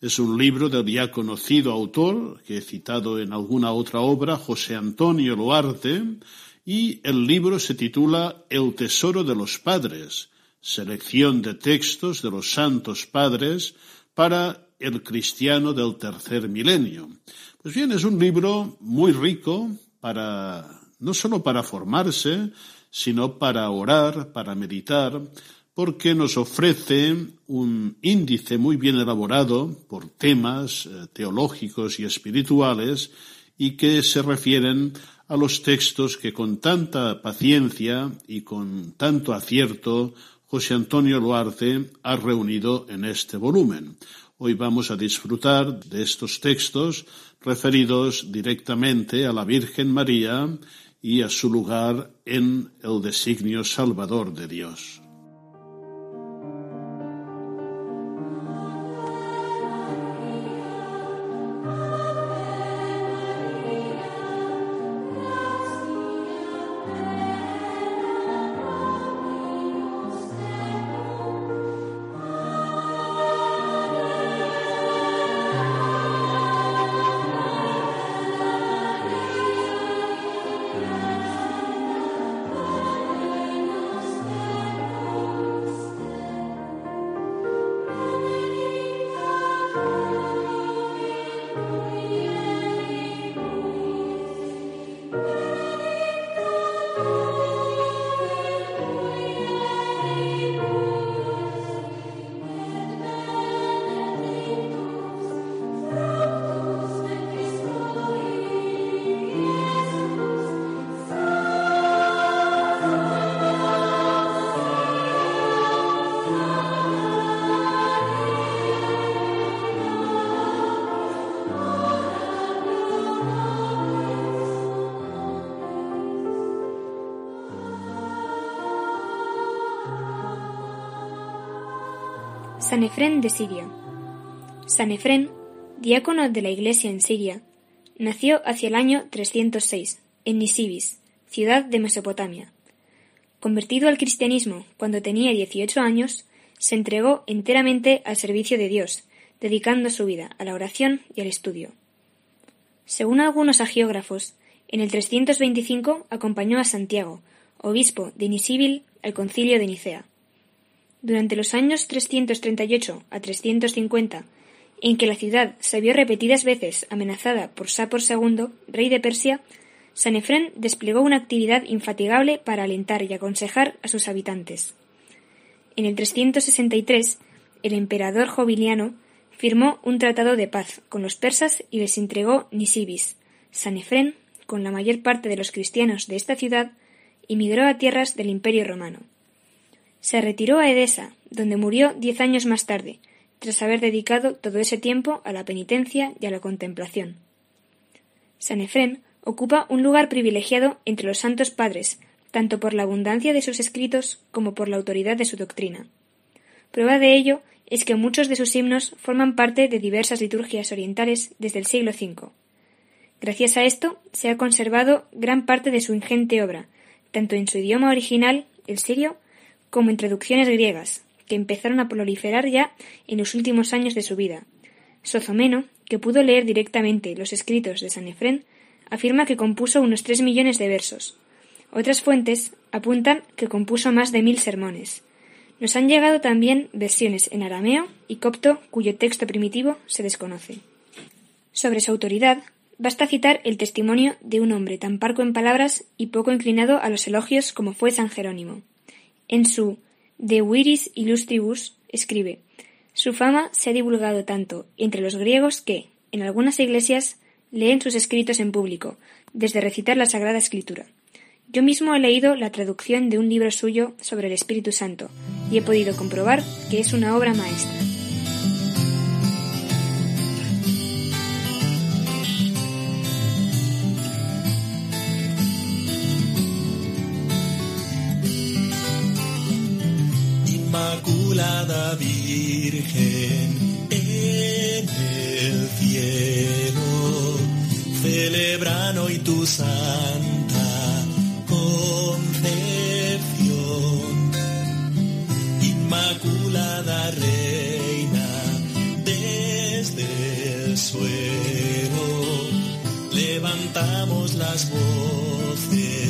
Es 0.00 0.18
un 0.18 0.36
libro 0.38 0.68
del 0.68 0.86
ya 0.86 1.10
conocido 1.10 1.72
autor, 1.72 2.42
que 2.42 2.56
he 2.56 2.60
citado 2.62 3.20
en 3.20 3.32
alguna 3.32 3.70
otra 3.72 4.00
obra, 4.00 4.36
José 4.36 4.74
Antonio 4.74 5.36
Loarte, 5.36 6.02
y 6.64 7.00
el 7.04 7.26
libro 7.26 7.58
se 7.58 7.74
titula 7.74 8.44
El 8.48 8.74
Tesoro 8.74 9.22
de 9.22 9.34
los 9.34 9.58
Padres, 9.58 10.30
selección 10.60 11.42
de 11.42 11.54
textos 11.54 12.22
de 12.22 12.30
los 12.30 12.52
santos 12.52 13.06
padres 13.06 13.74
para 14.14 14.69
el 14.80 15.02
cristiano 15.02 15.72
del 15.72 15.96
tercer 15.96 16.48
milenio. 16.48 17.08
Pues 17.62 17.74
bien, 17.74 17.92
es 17.92 18.04
un 18.04 18.18
libro 18.18 18.76
muy 18.80 19.12
rico 19.12 19.70
para, 20.00 20.66
no 20.98 21.14
solo 21.14 21.42
para 21.42 21.62
formarse, 21.62 22.50
sino 22.90 23.38
para 23.38 23.70
orar, 23.70 24.32
para 24.32 24.54
meditar, 24.54 25.20
porque 25.74 26.14
nos 26.14 26.36
ofrece 26.36 27.14
un 27.46 27.96
índice 28.02 28.58
muy 28.58 28.76
bien 28.76 28.96
elaborado 28.96 29.78
por 29.88 30.08
temas 30.08 30.86
eh, 30.86 31.06
teológicos 31.12 32.00
y 32.00 32.04
espirituales 32.04 33.12
y 33.56 33.76
que 33.76 34.02
se 34.02 34.22
refieren 34.22 34.94
a 35.28 35.36
los 35.36 35.62
textos 35.62 36.16
que 36.16 36.32
con 36.32 36.58
tanta 36.58 37.22
paciencia 37.22 38.10
y 38.26 38.40
con 38.40 38.92
tanto 38.96 39.32
acierto 39.32 40.12
José 40.46 40.74
Antonio 40.74 41.20
Luarte 41.20 41.92
ha 42.02 42.16
reunido 42.16 42.86
en 42.88 43.04
este 43.04 43.36
volumen. 43.36 43.96
Hoy 44.42 44.54
vamos 44.54 44.90
a 44.90 44.96
disfrutar 44.96 45.84
de 45.84 46.02
estos 46.02 46.40
textos 46.40 47.04
referidos 47.42 48.32
directamente 48.32 49.26
a 49.26 49.34
la 49.34 49.44
Virgen 49.44 49.92
María 49.92 50.48
y 51.02 51.20
a 51.20 51.28
su 51.28 51.50
lugar 51.50 52.10
en 52.24 52.72
el 52.82 53.02
designio 53.02 53.64
salvador 53.64 54.32
de 54.32 54.48
Dios. 54.48 54.99
San 132.70 132.84
Efrén 132.84 133.20
de 133.20 133.30
Siria. 133.30 133.68
San 134.66 134.92
Efrén, 134.92 135.28
diácono 135.80 136.30
de 136.30 136.40
la 136.40 136.50
Iglesia 136.50 136.88
en 136.88 137.00
Siria, 137.00 137.42
nació 137.98 138.40
hacia 138.46 138.68
el 138.68 138.76
año 138.76 139.08
306 139.10 139.98
en 140.24 140.38
Nisibis, 140.38 141.00
ciudad 141.28 141.64
de 141.64 141.80
Mesopotamia. 141.80 142.52
Convertido 143.40 143.88
al 143.88 143.98
cristianismo 143.98 144.66
cuando 144.76 145.02
tenía 145.02 145.32
18 145.32 145.80
años, 145.80 146.26
se 146.60 146.76
entregó 146.76 147.24
enteramente 147.26 148.02
al 148.04 148.14
servicio 148.14 148.56
de 148.56 148.68
Dios, 148.68 149.02
dedicando 149.40 149.90
su 149.90 150.04
vida 150.04 150.30
a 150.38 150.44
la 150.44 150.54
oración 150.54 151.00
y 151.16 151.22
al 151.22 151.26
estudio. 151.26 151.72
Según 152.84 153.20
algunos 153.20 153.60
agiógrafos, 153.60 154.34
en 154.68 154.80
el 154.80 154.92
325 154.92 156.06
acompañó 156.08 156.60
a 156.60 156.64
Santiago, 156.64 157.20
obispo 157.58 158.12
de 158.14 158.28
Nisíbil, 158.28 158.84
al 159.02 159.12
concilio 159.12 159.58
de 159.58 159.66
Nicea. 159.66 160.04
Durante 161.02 161.36
los 161.36 161.54
años 161.54 161.88
338 161.88 163.02
a 163.10 163.20
350, 163.20 164.24
en 164.82 164.96
que 164.96 165.06
la 165.06 165.14
ciudad 165.14 165.54
se 165.60 165.80
vio 165.80 165.92
repetidas 165.92 166.44
veces 166.44 166.86
amenazada 166.90 167.48
por 167.48 167.70
Sapor 167.70 168.00
II, 168.08 168.46
rey 168.68 168.88
de 168.88 169.00
Persia, 169.00 169.40
San 169.94 170.16
Efrén 170.16 170.52
desplegó 170.56 171.00
una 171.00 171.16
actividad 171.16 171.64
infatigable 171.64 172.38
para 172.38 172.64
alentar 172.64 173.02
y 173.02 173.12
aconsejar 173.12 173.76
a 173.82 173.88
sus 173.88 174.08
habitantes. 174.08 174.74
En 175.76 175.86
el 175.86 175.94
363, 175.94 177.18
el 177.62 177.72
emperador 177.72 178.28
Jobiliano 178.28 178.94
firmó 179.30 179.78
un 179.82 179.98
tratado 179.98 180.36
de 180.36 180.48
paz 180.48 180.82
con 180.88 181.02
los 181.02 181.16
persas 181.16 181.64
y 181.70 181.78
les 181.78 181.96
entregó 181.98 182.48
Nisibis. 182.50 183.16
San 183.50 183.78
Efrén, 183.78 184.14
con 184.46 184.64
la 184.64 184.70
mayor 184.70 185.02
parte 185.02 185.28
de 185.28 185.36
los 185.36 185.50
cristianos 185.50 186.06
de 186.06 186.16
esta 186.16 186.36
ciudad, 186.36 186.72
emigró 187.28 187.66
a 187.66 187.78
tierras 187.78 188.16
del 188.16 188.28
Imperio 188.28 188.64
romano. 188.64 189.00
Se 190.00 190.20
retiró 190.20 190.58
a 190.58 190.70
Edesa, 190.70 191.12
donde 191.30 191.56
murió 191.56 191.94
diez 191.94 192.20
años 192.20 192.46
más 192.46 192.66
tarde, 192.66 192.98
tras 193.38 193.62
haber 193.62 193.80
dedicado 193.80 194.34
todo 194.34 194.58
ese 194.58 194.78
tiempo 194.78 195.22
a 195.24 195.32
la 195.32 195.44
penitencia 195.44 196.12
y 196.20 196.26
a 196.26 196.30
la 196.30 196.40
contemplación. 196.40 197.16
San 198.38 198.60
Efrén 198.60 199.00
ocupa 199.22 199.66
un 199.68 199.82
lugar 199.82 200.08
privilegiado 200.08 200.78
entre 200.84 201.06
los 201.06 201.18
santos 201.18 201.50
padres, 201.50 202.00
tanto 202.30 202.60
por 202.60 202.74
la 202.74 202.84
abundancia 202.84 203.32
de 203.32 203.42
sus 203.42 203.60
escritos 203.60 204.20
como 204.30 204.54
por 204.54 204.68
la 204.68 204.76
autoridad 204.76 205.16
de 205.16 205.24
su 205.24 205.36
doctrina. 205.36 205.86
Prueba 206.70 206.98
de 206.98 207.14
ello 207.14 207.42
es 207.66 207.84
que 207.84 207.94
muchos 207.94 208.28
de 208.28 208.36
sus 208.36 208.54
himnos 208.54 208.94
forman 208.98 209.36
parte 209.36 209.68
de 209.68 209.78
diversas 209.78 210.20
liturgias 210.20 210.72
orientales 210.72 211.34
desde 211.38 211.58
el 211.58 211.66
siglo 211.66 211.92
V. 211.92 212.30
Gracias 213.20 213.56
a 213.56 213.64
esto 213.64 213.98
se 214.12 214.30
ha 214.30 214.36
conservado 214.36 215.06
gran 215.12 215.46
parte 215.46 215.70
de 215.70 215.80
su 215.80 215.94
ingente 215.94 216.42
obra, 216.42 216.66
tanto 217.10 217.36
en 217.36 217.46
su 217.46 217.58
idioma 217.58 217.90
original, 217.90 218.46
el 218.66 218.78
sirio, 218.78 219.16
como 219.70 219.90
introducciones 219.90 220.48
griegas, 220.48 221.04
que 221.26 221.36
empezaron 221.36 221.80
a 221.80 221.88
proliferar 221.88 222.48
ya 222.48 222.72
en 223.06 223.18
los 223.18 223.34
últimos 223.34 223.72
años 223.72 223.94
de 223.94 224.02
su 224.02 224.16
vida. 224.16 224.44
Sozomeno, 225.02 225.64
que 225.86 225.98
pudo 225.98 226.22
leer 226.22 226.44
directamente 226.44 227.14
los 227.16 227.32
escritos 227.32 227.80
de 227.80 227.90
San 227.90 228.08
Efrén, 228.08 228.44
afirma 228.90 229.26
que 229.26 229.36
compuso 229.36 229.80
unos 229.80 230.02
tres 230.02 230.20
millones 230.20 230.58
de 230.58 230.68
versos. 230.68 231.16
Otras 231.72 232.02
fuentes 232.02 232.52
apuntan 232.72 233.22
que 233.36 233.48
compuso 233.48 233.92
más 233.92 234.12
de 234.12 234.22
mil 234.22 234.38
sermones. 234.38 235.02
Nos 235.60 235.76
han 235.76 235.88
llegado 235.88 236.20
también 236.20 236.68
versiones 236.72 237.28
en 237.32 237.42
arameo 237.42 237.86
y 238.08 238.16
copto 238.16 238.60
cuyo 238.70 238.96
texto 238.96 239.26
primitivo 239.26 239.78
se 239.86 240.02
desconoce. 240.02 240.58
Sobre 241.52 241.80
su 241.80 241.90
autoridad, 241.90 242.42
basta 242.78 243.06
citar 243.06 243.40
el 243.44 243.56
testimonio 243.56 244.16
de 244.20 244.40
un 244.40 244.52
hombre 244.52 244.78
tan 244.78 244.98
parco 244.98 245.22
en 245.22 245.32
palabras 245.32 245.84
y 245.96 246.06
poco 246.06 246.32
inclinado 246.32 246.80
a 246.80 246.88
los 246.88 247.06
elogios 247.06 247.52
como 247.52 247.74
fue 247.74 247.90
San 247.90 248.08
Jerónimo. 248.08 248.62
En 249.30 249.46
su 249.46 249.78
De 250.18 250.42
Viris 250.42 250.90
Illustribus 250.96 251.76
escribe 251.88 252.40
Su 252.94 253.12
fama 253.12 253.48
se 253.52 253.70
ha 253.70 253.72
divulgado 253.72 254.24
tanto 254.24 254.66
entre 254.76 255.00
los 255.00 255.14
griegos 255.14 255.60
que, 255.60 255.86
en 256.10 256.22
algunas 256.22 256.58
iglesias, 256.58 257.16
leen 257.52 257.80
sus 257.80 257.94
escritos 257.94 258.40
en 258.40 258.50
público, 258.50 258.96
desde 259.32 259.60
recitar 259.60 259.96
la 259.96 260.06
Sagrada 260.06 260.38
Escritura, 260.38 260.86
Yo 261.48 261.62
mismo 261.62 261.94
he 261.94 262.00
leído 262.00 262.34
la 262.34 262.50
traducción 262.50 263.08
de 263.08 263.18
un 263.18 263.28
libro 263.28 263.52
suyo 263.52 263.94
sobre 264.00 264.26
el 264.26 264.32
Espíritu 264.32 264.72
Santo 264.72 265.10
y 265.48 265.58
he 265.58 265.62
podido 265.62 265.96
comprobar 265.96 266.42
que 266.68 266.80
es 266.80 266.92
una 266.92 267.16
obra 267.16 267.32
maestra. 267.32 267.89
Inmaculada 280.80 281.94
Virgen 281.96 283.48
en 283.90 284.88
el 284.88 285.68
cielo, 285.78 287.36
celebran 288.00 288.96
hoy 288.96 289.18
tu 289.18 289.44
santa 289.46 291.04
concepción. 291.46 292.40
Inmaculada 295.60 297.10
Reina, 297.10 298.28
desde 299.04 300.64
el 300.64 300.78
suelo 300.78 302.08
levantamos 303.12 304.34
las 304.34 304.70
voces 304.70 306.09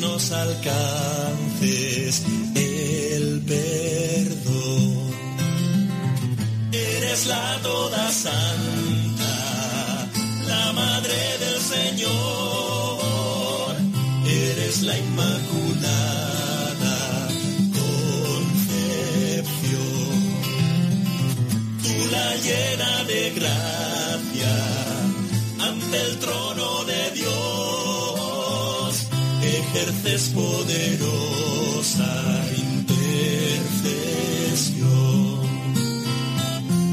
nos 0.00 0.32
alcances 0.32 2.22
el 2.54 3.42
perdón. 3.46 5.10
Eres 6.72 7.26
la 7.26 7.58
toda 7.62 8.10
santa, 8.10 9.36
la 10.46 10.72
madre 10.72 11.38
del 11.38 11.60
Señor. 11.74 12.90
Eres 14.26 14.82
la 14.82 14.98
inmaculada 14.98 16.29
Poderosa 30.28 32.12
intercesión 32.54 33.40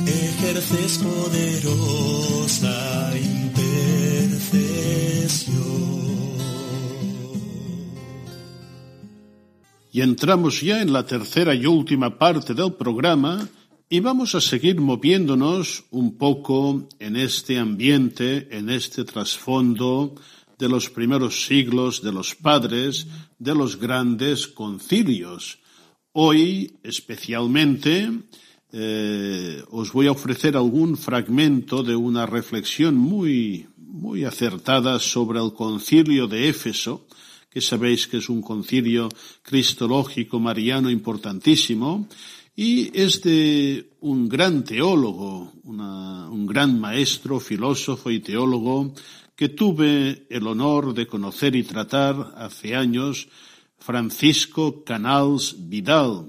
ejerces 0.08 1.00
poderosa 1.00 2.74
intercesión. 3.18 3.68
Y 9.92 10.02
entramos 10.02 10.62
ya 10.62 10.82
en 10.82 10.94
la 10.94 11.06
tercera 11.06 11.54
y 11.54 11.66
última 11.66 12.18
parte 12.18 12.54
del 12.54 12.74
programa 12.74 13.50
y 13.90 14.00
vamos 14.00 14.36
a 14.36 14.42
seguir 14.42 14.80
moviéndonos 14.80 15.86
un 15.92 16.18
poco 16.18 16.88
en 17.00 17.16
este 17.16 17.58
ambiente, 17.58 18.48
en 18.52 18.70
este 18.70 19.04
trasfondo 19.04 20.16
de 20.58 20.70
los 20.70 20.90
primeros 20.90 21.46
siglos 21.46 22.02
de 22.02 22.12
los 22.12 22.36
padres, 22.36 23.08
de 23.38 23.54
los 23.54 23.78
grandes 23.78 24.48
concilios. 24.48 25.60
Hoy, 26.14 26.74
especialmente, 26.84 28.10
eh, 28.72 29.64
os 29.70 29.94
voy 29.94 30.08
a 30.08 30.12
ofrecer 30.12 30.58
algún 30.58 30.98
fragmento 30.98 31.84
de 31.84 31.96
una 31.96 32.26
reflexión 32.26 32.96
muy, 32.96 33.68
muy 33.78 34.26
acertada 34.26 35.00
sobre 35.00 35.40
el 35.40 35.54
concilio 35.54 36.28
de 36.28 36.50
Éfeso, 36.50 37.08
que 37.50 37.62
sabéis 37.62 38.08
que 38.08 38.18
es 38.18 38.30
un 38.30 38.42
concilio 38.42 39.10
cristológico 39.42 40.40
mariano 40.40 40.90
importantísimo, 40.90 42.08
y 42.60 42.90
es 43.00 43.22
de 43.22 43.92
un 44.02 44.28
gran 44.28 44.64
teólogo, 44.64 45.54
un 45.64 46.48
gran 46.48 46.80
maestro, 46.80 47.40
filósofo 47.40 48.10
y 48.10 48.20
teólogo 48.20 48.96
que 49.36 49.50
tuve 49.50 50.26
el 50.28 50.48
honor 50.48 50.96
de 50.96 51.06
conocer 51.06 51.56
y 51.56 51.62
tratar 51.62 52.34
hace 52.36 52.76
años, 52.76 53.30
Francisco 53.78 54.84
Canals 54.84 55.70
Vidal, 55.70 56.26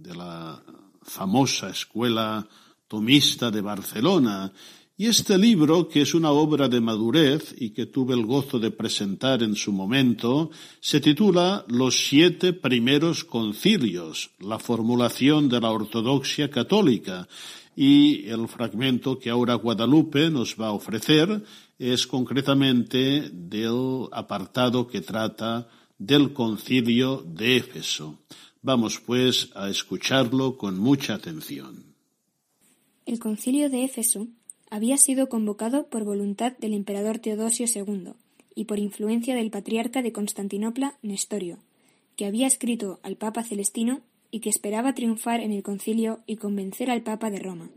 de 0.00 0.14
la 0.16 0.62
famosa 1.02 1.68
escuela 1.68 2.48
tomista 2.88 3.50
de 3.50 3.60
Barcelona. 3.60 4.50
Y 5.00 5.06
este 5.06 5.38
libro, 5.38 5.88
que 5.88 6.02
es 6.02 6.12
una 6.12 6.30
obra 6.30 6.68
de 6.68 6.78
madurez 6.78 7.54
y 7.56 7.70
que 7.70 7.86
tuve 7.86 8.12
el 8.12 8.26
gozo 8.26 8.58
de 8.58 8.70
presentar 8.70 9.42
en 9.42 9.54
su 9.54 9.72
momento, 9.72 10.50
se 10.78 11.00
titula 11.00 11.64
Los 11.68 12.06
siete 12.06 12.52
primeros 12.52 13.24
concilios, 13.24 14.32
la 14.40 14.58
formulación 14.58 15.48
de 15.48 15.58
la 15.58 15.70
ortodoxia 15.70 16.50
católica. 16.50 17.26
Y 17.74 18.28
el 18.28 18.46
fragmento 18.46 19.18
que 19.18 19.30
ahora 19.30 19.54
Guadalupe 19.54 20.28
nos 20.28 20.54
va 20.60 20.66
a 20.66 20.72
ofrecer 20.72 21.44
es 21.78 22.06
concretamente 22.06 23.30
del 23.32 24.06
apartado 24.12 24.86
que 24.86 25.00
trata 25.00 25.66
del 25.96 26.34
concilio 26.34 27.24
de 27.26 27.56
Éfeso. 27.56 28.18
Vamos 28.60 29.00
pues 29.00 29.48
a 29.54 29.70
escucharlo 29.70 30.58
con 30.58 30.78
mucha 30.78 31.14
atención. 31.14 31.86
El 33.06 33.18
concilio 33.18 33.70
de 33.70 33.84
Éfeso 33.84 34.28
había 34.70 34.96
sido 34.96 35.28
convocado 35.28 35.86
por 35.86 36.04
voluntad 36.04 36.56
del 36.58 36.74
emperador 36.74 37.18
Teodosio 37.18 37.66
II 37.66 38.12
y 38.54 38.64
por 38.64 38.78
influencia 38.78 39.34
del 39.34 39.50
patriarca 39.50 40.00
de 40.00 40.12
Constantinopla, 40.12 40.96
Nestorio, 41.02 41.58
que 42.16 42.24
había 42.24 42.46
escrito 42.46 43.00
al 43.02 43.16
Papa 43.16 43.42
Celestino 43.42 44.00
y 44.30 44.40
que 44.40 44.48
esperaba 44.48 44.94
triunfar 44.94 45.40
en 45.40 45.52
el 45.52 45.62
concilio 45.62 46.20
y 46.26 46.36
convencer 46.36 46.90
al 46.90 47.02
Papa 47.02 47.30
de 47.30 47.40
Roma. 47.40 47.70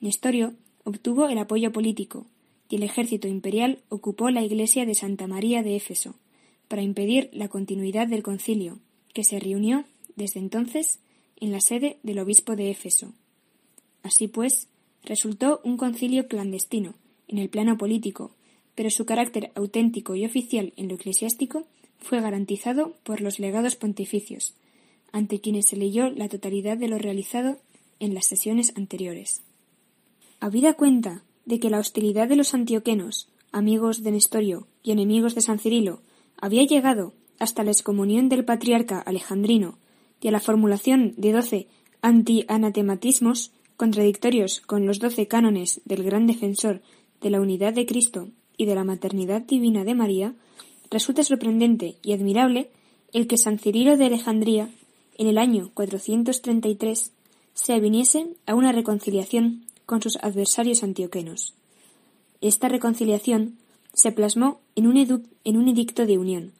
Nestorio 0.00 0.54
obtuvo 0.84 1.28
el 1.28 1.38
apoyo 1.38 1.72
político 1.72 2.26
y 2.70 2.76
el 2.76 2.82
ejército 2.82 3.28
imperial 3.28 3.80
ocupó 3.88 4.30
la 4.30 4.42
iglesia 4.42 4.86
de 4.86 4.94
Santa 4.94 5.26
María 5.26 5.62
de 5.62 5.76
Éfeso, 5.76 6.14
para 6.68 6.82
impedir 6.82 7.30
la 7.32 7.48
continuidad 7.48 8.08
del 8.08 8.22
concilio, 8.22 8.78
que 9.14 9.24
se 9.24 9.40
reunió 9.40 9.84
desde 10.16 10.40
entonces 10.40 11.00
en 11.40 11.52
la 11.52 11.60
sede 11.60 11.98
del 12.02 12.18
obispo 12.18 12.56
de 12.56 12.70
Éfeso. 12.70 13.12
Así 14.02 14.28
pues, 14.28 14.68
resultó 15.04 15.60
un 15.64 15.76
concilio 15.76 16.28
clandestino 16.28 16.94
en 17.28 17.38
el 17.38 17.48
plano 17.48 17.76
político, 17.76 18.32
pero 18.74 18.90
su 18.90 19.06
carácter 19.06 19.50
auténtico 19.54 20.14
y 20.14 20.24
oficial 20.24 20.72
en 20.76 20.88
lo 20.88 20.94
eclesiástico 20.94 21.66
fue 21.98 22.20
garantizado 22.20 22.94
por 23.02 23.20
los 23.20 23.38
legados 23.38 23.76
pontificios, 23.76 24.54
ante 25.12 25.40
quienes 25.40 25.66
se 25.66 25.76
leyó 25.76 26.10
la 26.10 26.28
totalidad 26.28 26.76
de 26.76 26.88
lo 26.88 26.98
realizado 26.98 27.58
en 27.98 28.14
las 28.14 28.26
sesiones 28.26 28.72
anteriores. 28.76 29.42
Habida 30.40 30.74
cuenta 30.74 31.24
de 31.44 31.58
que 31.58 31.70
la 31.70 31.78
hostilidad 31.80 32.28
de 32.28 32.36
los 32.36 32.54
antioquenos, 32.54 33.28
amigos 33.50 34.02
de 34.02 34.12
Nestorio 34.12 34.68
y 34.82 34.92
enemigos 34.92 35.34
de 35.34 35.40
San 35.40 35.58
Cirilo, 35.58 36.02
había 36.40 36.62
llegado 36.64 37.14
hasta 37.38 37.64
la 37.64 37.70
excomunión 37.70 38.28
del 38.28 38.44
patriarca 38.44 39.00
alejandrino 39.00 39.78
y 40.20 40.28
a 40.28 40.30
la 40.30 40.40
formulación 40.40 41.14
de 41.16 41.32
doce 41.32 41.66
anti-anatematismos 42.02 43.52
contradictorios 43.78 44.60
con 44.60 44.86
los 44.86 44.98
doce 44.98 45.28
cánones 45.28 45.80
del 45.84 46.02
gran 46.02 46.26
defensor 46.26 46.82
de 47.20 47.30
la 47.30 47.40
unidad 47.40 47.72
de 47.72 47.86
Cristo 47.86 48.28
y 48.56 48.66
de 48.66 48.74
la 48.74 48.82
maternidad 48.82 49.42
divina 49.42 49.84
de 49.84 49.94
María, 49.94 50.34
resulta 50.90 51.22
sorprendente 51.22 51.96
y 52.02 52.12
admirable 52.12 52.70
el 53.12 53.28
que 53.28 53.38
San 53.38 53.58
Cirilo 53.60 53.96
de 53.96 54.06
Alejandría, 54.06 54.68
en 55.16 55.28
el 55.28 55.38
año 55.38 55.70
433, 55.74 57.12
se 57.54 57.72
aviniese 57.72 58.26
a 58.46 58.56
una 58.56 58.72
reconciliación 58.72 59.64
con 59.86 60.02
sus 60.02 60.16
adversarios 60.16 60.82
antioquenos. 60.82 61.54
Esta 62.40 62.68
reconciliación 62.68 63.58
se 63.94 64.10
plasmó 64.10 64.60
en 64.74 64.88
un, 64.88 65.24
en 65.44 65.56
un 65.56 65.68
edicto 65.68 66.04
de 66.04 66.18
unión, 66.18 66.52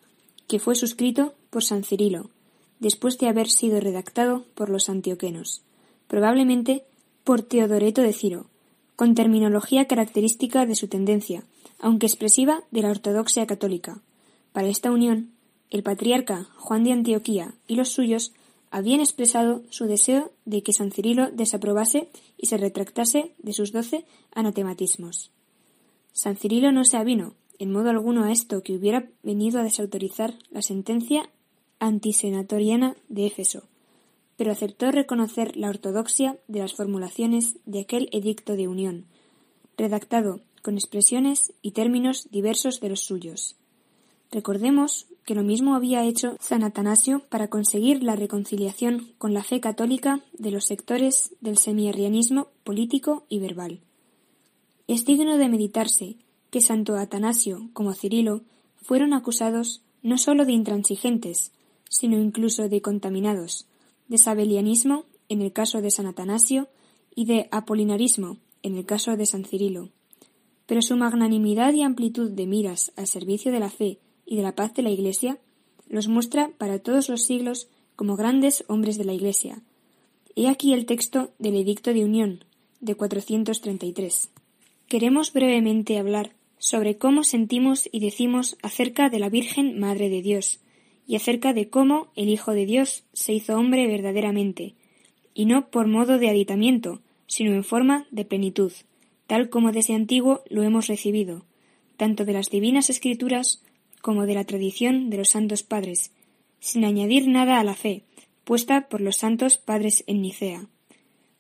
que 0.47 0.61
fue 0.61 0.77
suscrito 0.77 1.35
por 1.51 1.65
San 1.65 1.83
Cirilo, 1.83 2.31
después 2.79 3.19
de 3.19 3.27
haber 3.27 3.49
sido 3.51 3.81
redactado 3.81 4.45
por 4.55 4.71
los 4.71 4.89
antioquenos, 4.89 5.63
probablemente 6.07 6.85
por 7.29 7.43
Teodoreto 7.43 8.01
de 8.01 8.15
Ciro, 8.15 8.47
con 8.97 9.15
terminología 9.15 9.85
característica 9.85 10.65
de 10.65 10.75
su 10.75 10.89
tendencia, 10.89 11.45
aunque 11.79 12.07
expresiva 12.07 12.63
de 12.71 12.81
la 12.81 12.89
ortodoxia 12.89 13.47
católica. 13.47 14.01
Para 14.53 14.69
esta 14.69 14.91
unión, 14.91 15.33
el 15.69 15.83
patriarca 15.83 16.49
Juan 16.57 16.85
de 16.85 16.93
Antioquía 16.93 17.53
y 17.67 17.75
los 17.75 17.91
suyos 17.91 18.33
habían 18.71 19.01
expresado 19.01 19.61
su 19.69 19.85
deseo 19.85 20.33
de 20.47 20.63
que 20.63 20.73
San 20.73 20.91
Cirilo 20.91 21.31
desaprobase 21.31 22.09
y 22.39 22.47
se 22.47 22.57
retractase 22.57 23.35
de 23.37 23.53
sus 23.53 23.73
doce 23.73 24.07
anatematismos. 24.35 25.31
San 26.15 26.35
Cirilo 26.35 26.73
no 26.73 26.87
se 26.87 26.97
avino, 26.97 27.35
en 27.59 27.71
modo 27.71 27.91
alguno, 27.91 28.25
a 28.25 28.33
esto 28.33 28.63
que 28.63 28.73
hubiera 28.73 29.07
venido 29.23 29.61
a 29.61 29.65
desautorizar 29.65 30.33
la 30.51 30.63
sentencia 30.63 31.29
antisenatoriana 31.79 32.97
de 33.11 33.27
Éfeso, 33.27 33.65
pero 34.39 34.53
aceptó 34.53 34.93
reconocer 34.93 35.57
la 35.57 35.69
ortodoxia 35.69 36.39
de 36.47 36.61
las 36.61 36.73
formulaciones 36.73 37.59
de 37.67 37.81
aquel 37.81 38.09
edicto 38.13 38.55
de 38.55 38.69
unión, 38.69 39.05
redactado 39.77 40.41
con 40.63 40.75
expresiones 40.75 41.53
y 41.61 41.73
términos 41.73 42.29
diversos 42.31 42.81
de 42.81 42.89
los 42.89 43.01
suyos. 43.01 43.57
Recordemos 44.31 45.07
que 45.25 45.35
lo 45.35 45.43
mismo 45.43 45.75
había 45.75 46.05
hecho 46.05 46.37
San 46.41 46.63
Atanasio 46.63 47.25
para 47.29 47.49
conseguir 47.49 48.03
la 48.03 48.15
reconciliación 48.15 49.13
con 49.19 49.35
la 49.35 49.43
fe 49.43 49.61
católica 49.61 50.21
de 50.39 50.53
los 50.53 50.67
sectores 50.67 51.35
del 51.41 51.59
semiarrianismo 51.59 52.49
político 52.63 53.27
y 53.29 53.41
verbal. 53.41 53.81
Es 54.87 55.05
digno 55.05 55.37
de 55.37 55.49
meditarse 55.49 56.17
que 56.51 56.61
tanto 56.61 56.97
Atanasio 56.97 57.71
como 57.73 57.93
Cirilo 57.93 58.43
fueron 58.77 59.15
acusados 59.15 59.83
no 60.03 60.17
sólo 60.17 60.45
de 60.45 60.53
intransigentes, 60.53 61.51
sino 61.91 62.19
incluso 62.19 62.69
de 62.69 62.81
contaminados, 62.81 63.68
de 64.09 64.19
sabelianismo 64.19 65.05
en 65.29 65.43
el 65.43 65.53
caso 65.53 65.81
de 65.81 65.91
San 65.91 66.07
Atanasio 66.07 66.69
y 67.15 67.27
de 67.27 67.49
apolinarismo 67.51 68.39
en 68.63 68.77
el 68.77 68.85
caso 68.85 69.17
de 69.17 69.27
San 69.27 69.45
Cirilo. 69.45 69.91
Pero 70.67 70.83
su 70.83 70.97
magnanimidad 70.97 71.73
y 71.75 71.83
amplitud 71.83 72.31
de 72.31 72.47
miras 72.47 72.93
al 72.97 73.07
servicio 73.07 73.53
de 73.53 73.61
la 73.61 73.71
fe 73.71 73.99
y 74.27 74.37
de 74.37 74.43
la 74.43 74.55
paz 74.55 74.75
de 74.75 74.83
la 74.83 74.91
Iglesia 74.91 75.39
los 75.89 76.09
muestra 76.09 76.51
para 76.59 76.79
todos 76.79 77.09
los 77.09 77.25
siglos 77.25 77.69
como 77.97 78.17
grandes 78.17 78.65
hombres 78.69 78.99
de 78.99 79.05
la 79.05 79.15
Iglesia. 79.15 79.63
He 80.37 80.49
aquí 80.49 80.73
el 80.73 80.87
texto 80.87 81.31
del 81.39 81.57
Edicto 81.57 81.93
de 81.93 82.05
Unión 82.05 82.45
de 82.81 82.95
433. 82.95 84.31
Queremos 84.87 85.33
brevemente 85.33 85.99
hablar 85.99 86.33
sobre 86.59 86.97
cómo 86.97 87.25
sentimos 87.25 87.89
y 87.91 88.01
decimos 88.01 88.57
acerca 88.63 89.09
de 89.09 89.19
la 89.19 89.29
Virgen 89.29 89.79
Madre 89.79 90.09
de 90.09 90.23
Dios, 90.23 90.61
y 91.09 91.17
acerca 91.17 91.55
de 91.55 91.71
cómo 91.71 92.13
el 92.15 92.29
Hijo 92.29 92.53
de 92.53 92.67
Dios 92.67 93.03
se 93.15 93.33
hizo 93.33 93.57
hombre 93.57 93.87
verdaderamente, 93.87 94.75
y 95.33 95.47
no 95.47 95.71
por 95.71 95.87
modo 95.89 96.19
de 96.19 96.29
aditamiento, 96.29 97.01
sino 97.27 97.55
en 97.55 97.65
forma 97.65 98.07
de 98.11 98.27
plenitud, 98.27 98.73
tal 99.27 99.49
como 99.49 99.73
desde 99.73 99.95
antiguo 99.95 100.43
lo 100.51 100.63
hemos 100.63 100.87
recibido, 100.87 101.47
tanto 101.97 102.27
de 102.27 102.35
las 102.35 102.51
divinas 102.51 102.91
escrituras 102.91 103.65
como 104.03 104.27
de 104.27 104.35
la 104.35 104.45
tradición 104.45 105.09
de 105.09 105.17
los 105.17 105.31
santos 105.31 105.63
padres, 105.63 106.13
sin 106.61 106.85
añadir 106.85 107.27
nada 107.27 107.59
a 107.59 107.65
la 107.65 107.75
fe, 107.75 108.03
puesta 108.45 108.89
por 108.89 109.01
los 109.01 109.17
santos 109.17 109.57
padres 109.57 110.05
en 110.07 110.21
Nicea. 110.21 110.67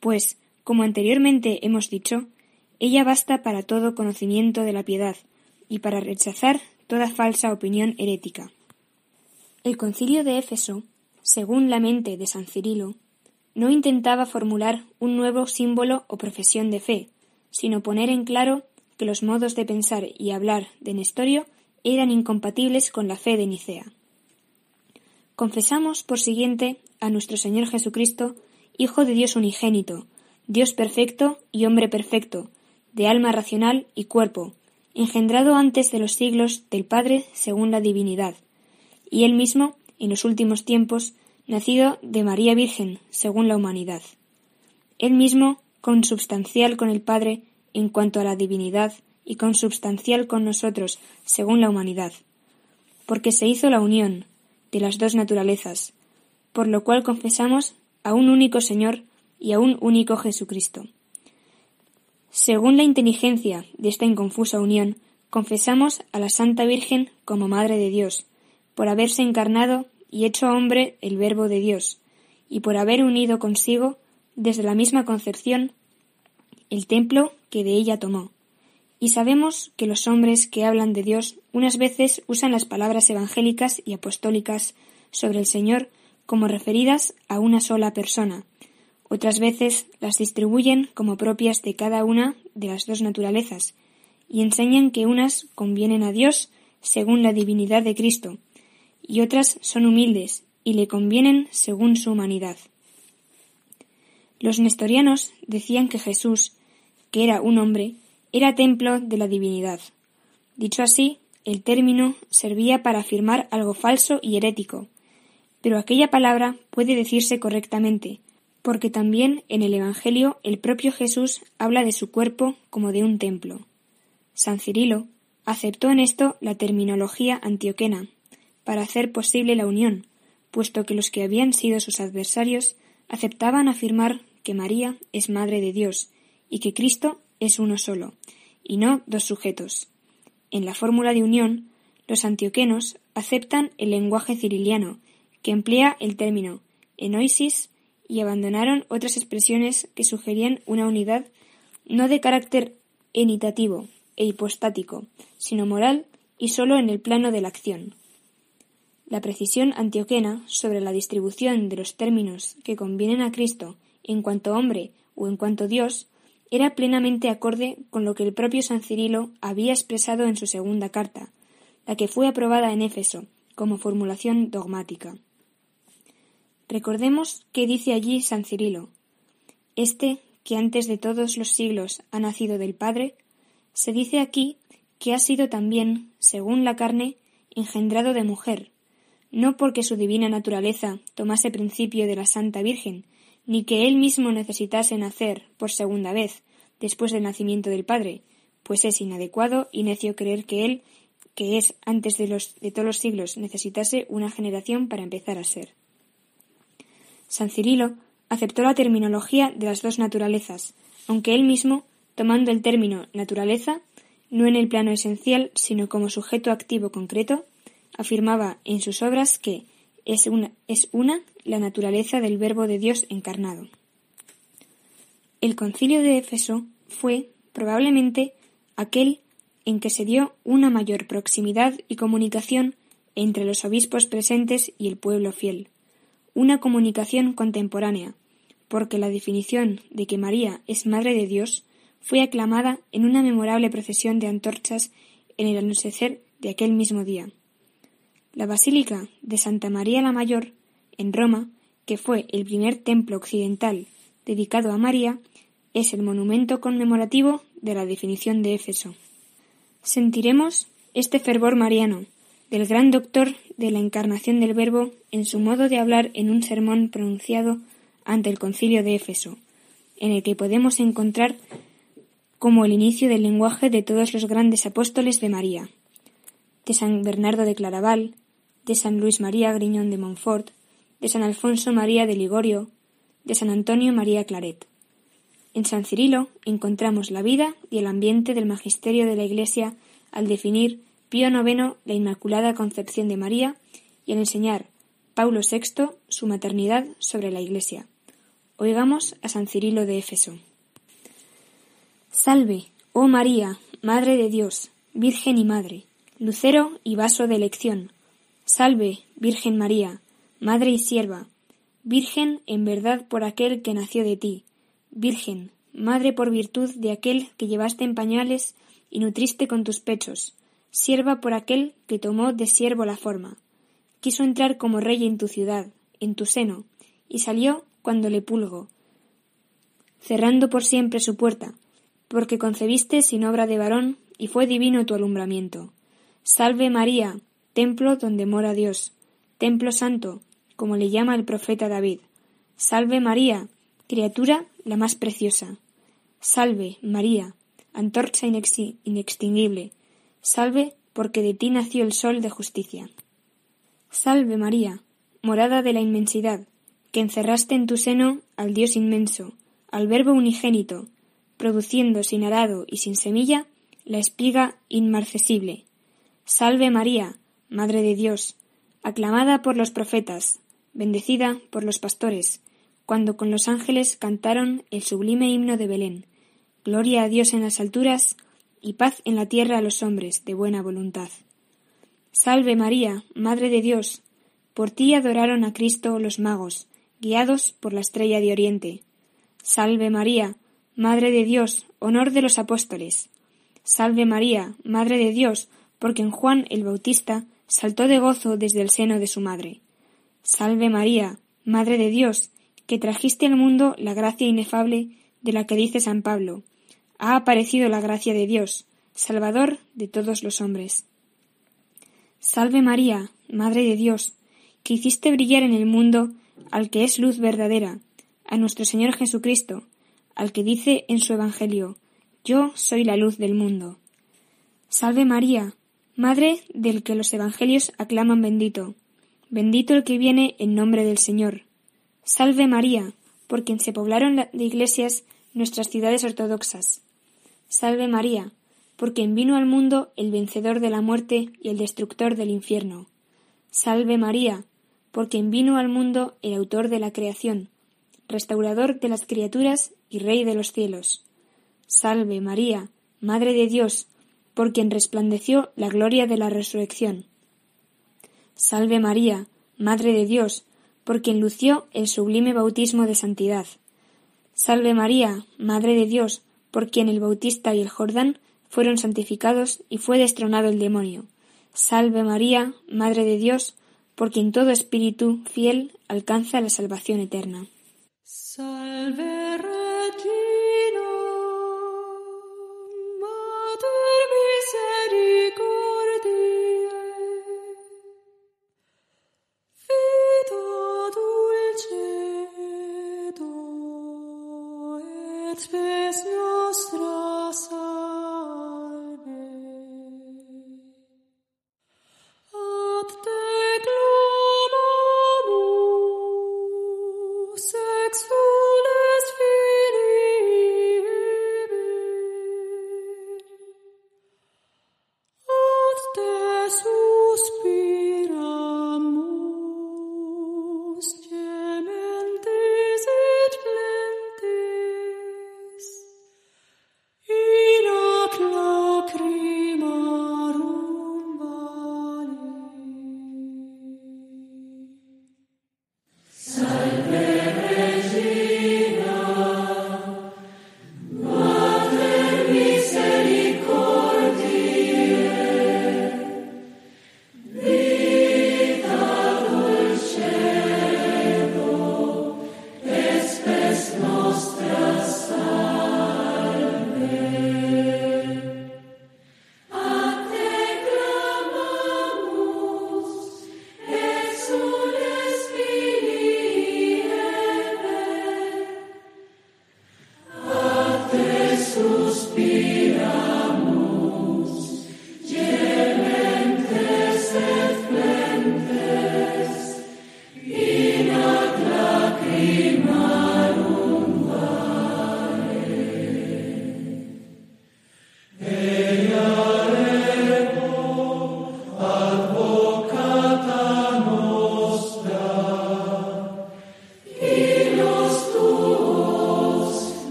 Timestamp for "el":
9.62-9.76, 46.88-47.00, 71.02-71.18, 76.70-76.86, 85.40-85.46, 111.44-111.62, 119.64-119.74, 120.44-120.60, 143.76-143.90, 145.98-146.14, 156.88-157.00, 168.22-168.32, 212.50-212.62, 214.56-214.68, 225.40-225.56, 234.88-234.96, 245.48-245.58, 252.28-252.44, 255.94-256.02, 268.30-268.38, 270.12-270.22, 272.64-272.72, 287.78-287.88, 341.14-341.24, 351.84-351.92, 374.70-374.84, 396.50-396.62, 398.60-398.70, 415.54-415.66, 429.74-429.84, 439.94-440.10, 441.50-441.58, 446.22-446.32, 461.72-461.88, 466.88-467.00, 467.60-467.68, 470.48-470.58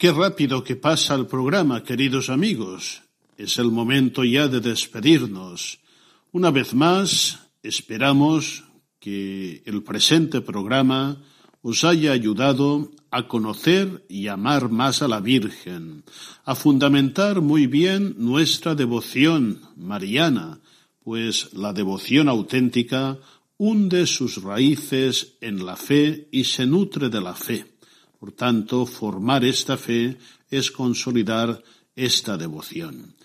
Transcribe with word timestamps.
Qué 0.00 0.12
rápido 0.12 0.64
que 0.64 0.76
pasa 0.76 1.14
el 1.14 1.26
programa, 1.26 1.84
queridos 1.84 2.30
amigos. 2.30 3.02
Es 3.36 3.58
el 3.58 3.70
momento 3.70 4.24
ya 4.24 4.48
de 4.48 4.60
despedirnos. 4.60 5.78
Una 6.32 6.50
vez 6.50 6.72
más, 6.72 7.50
esperamos 7.62 8.64
que 8.98 9.62
el 9.66 9.82
presente 9.82 10.40
programa 10.40 11.20
os 11.60 11.84
haya 11.84 12.12
ayudado 12.12 12.92
a 13.10 13.28
conocer 13.28 14.06
y 14.08 14.28
amar 14.28 14.70
más 14.70 15.02
a 15.02 15.08
la 15.08 15.20
Virgen, 15.20 16.04
a 16.46 16.54
fundamentar 16.54 17.42
muy 17.42 17.66
bien 17.66 18.14
nuestra 18.16 18.74
devoción 18.74 19.60
mariana, 19.76 20.60
pues 21.04 21.52
la 21.52 21.74
devoción 21.74 22.30
auténtica 22.30 23.18
hunde 23.58 24.06
sus 24.06 24.42
raíces 24.42 25.36
en 25.42 25.66
la 25.66 25.76
fe 25.76 26.26
y 26.32 26.44
se 26.44 26.64
nutre 26.64 27.10
de 27.10 27.20
la 27.20 27.34
fe. 27.34 27.69
Por 28.20 28.32
tanto, 28.32 28.84
formar 28.84 29.46
esta 29.46 29.78
fe 29.78 30.18
es 30.50 30.70
consolidar 30.70 31.62
esta 31.96 32.36
devoción. 32.36 33.16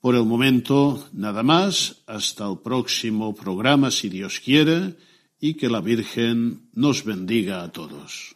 Por 0.00 0.14
el 0.14 0.24
momento, 0.24 1.08
nada 1.14 1.42
más. 1.42 2.04
Hasta 2.06 2.46
el 2.46 2.58
próximo 2.58 3.34
programa, 3.34 3.90
si 3.90 4.10
Dios 4.10 4.38
quiere, 4.38 4.96
y 5.40 5.54
que 5.54 5.70
la 5.70 5.80
Virgen 5.80 6.68
nos 6.74 7.04
bendiga 7.04 7.62
a 7.62 7.72
todos. 7.72 8.35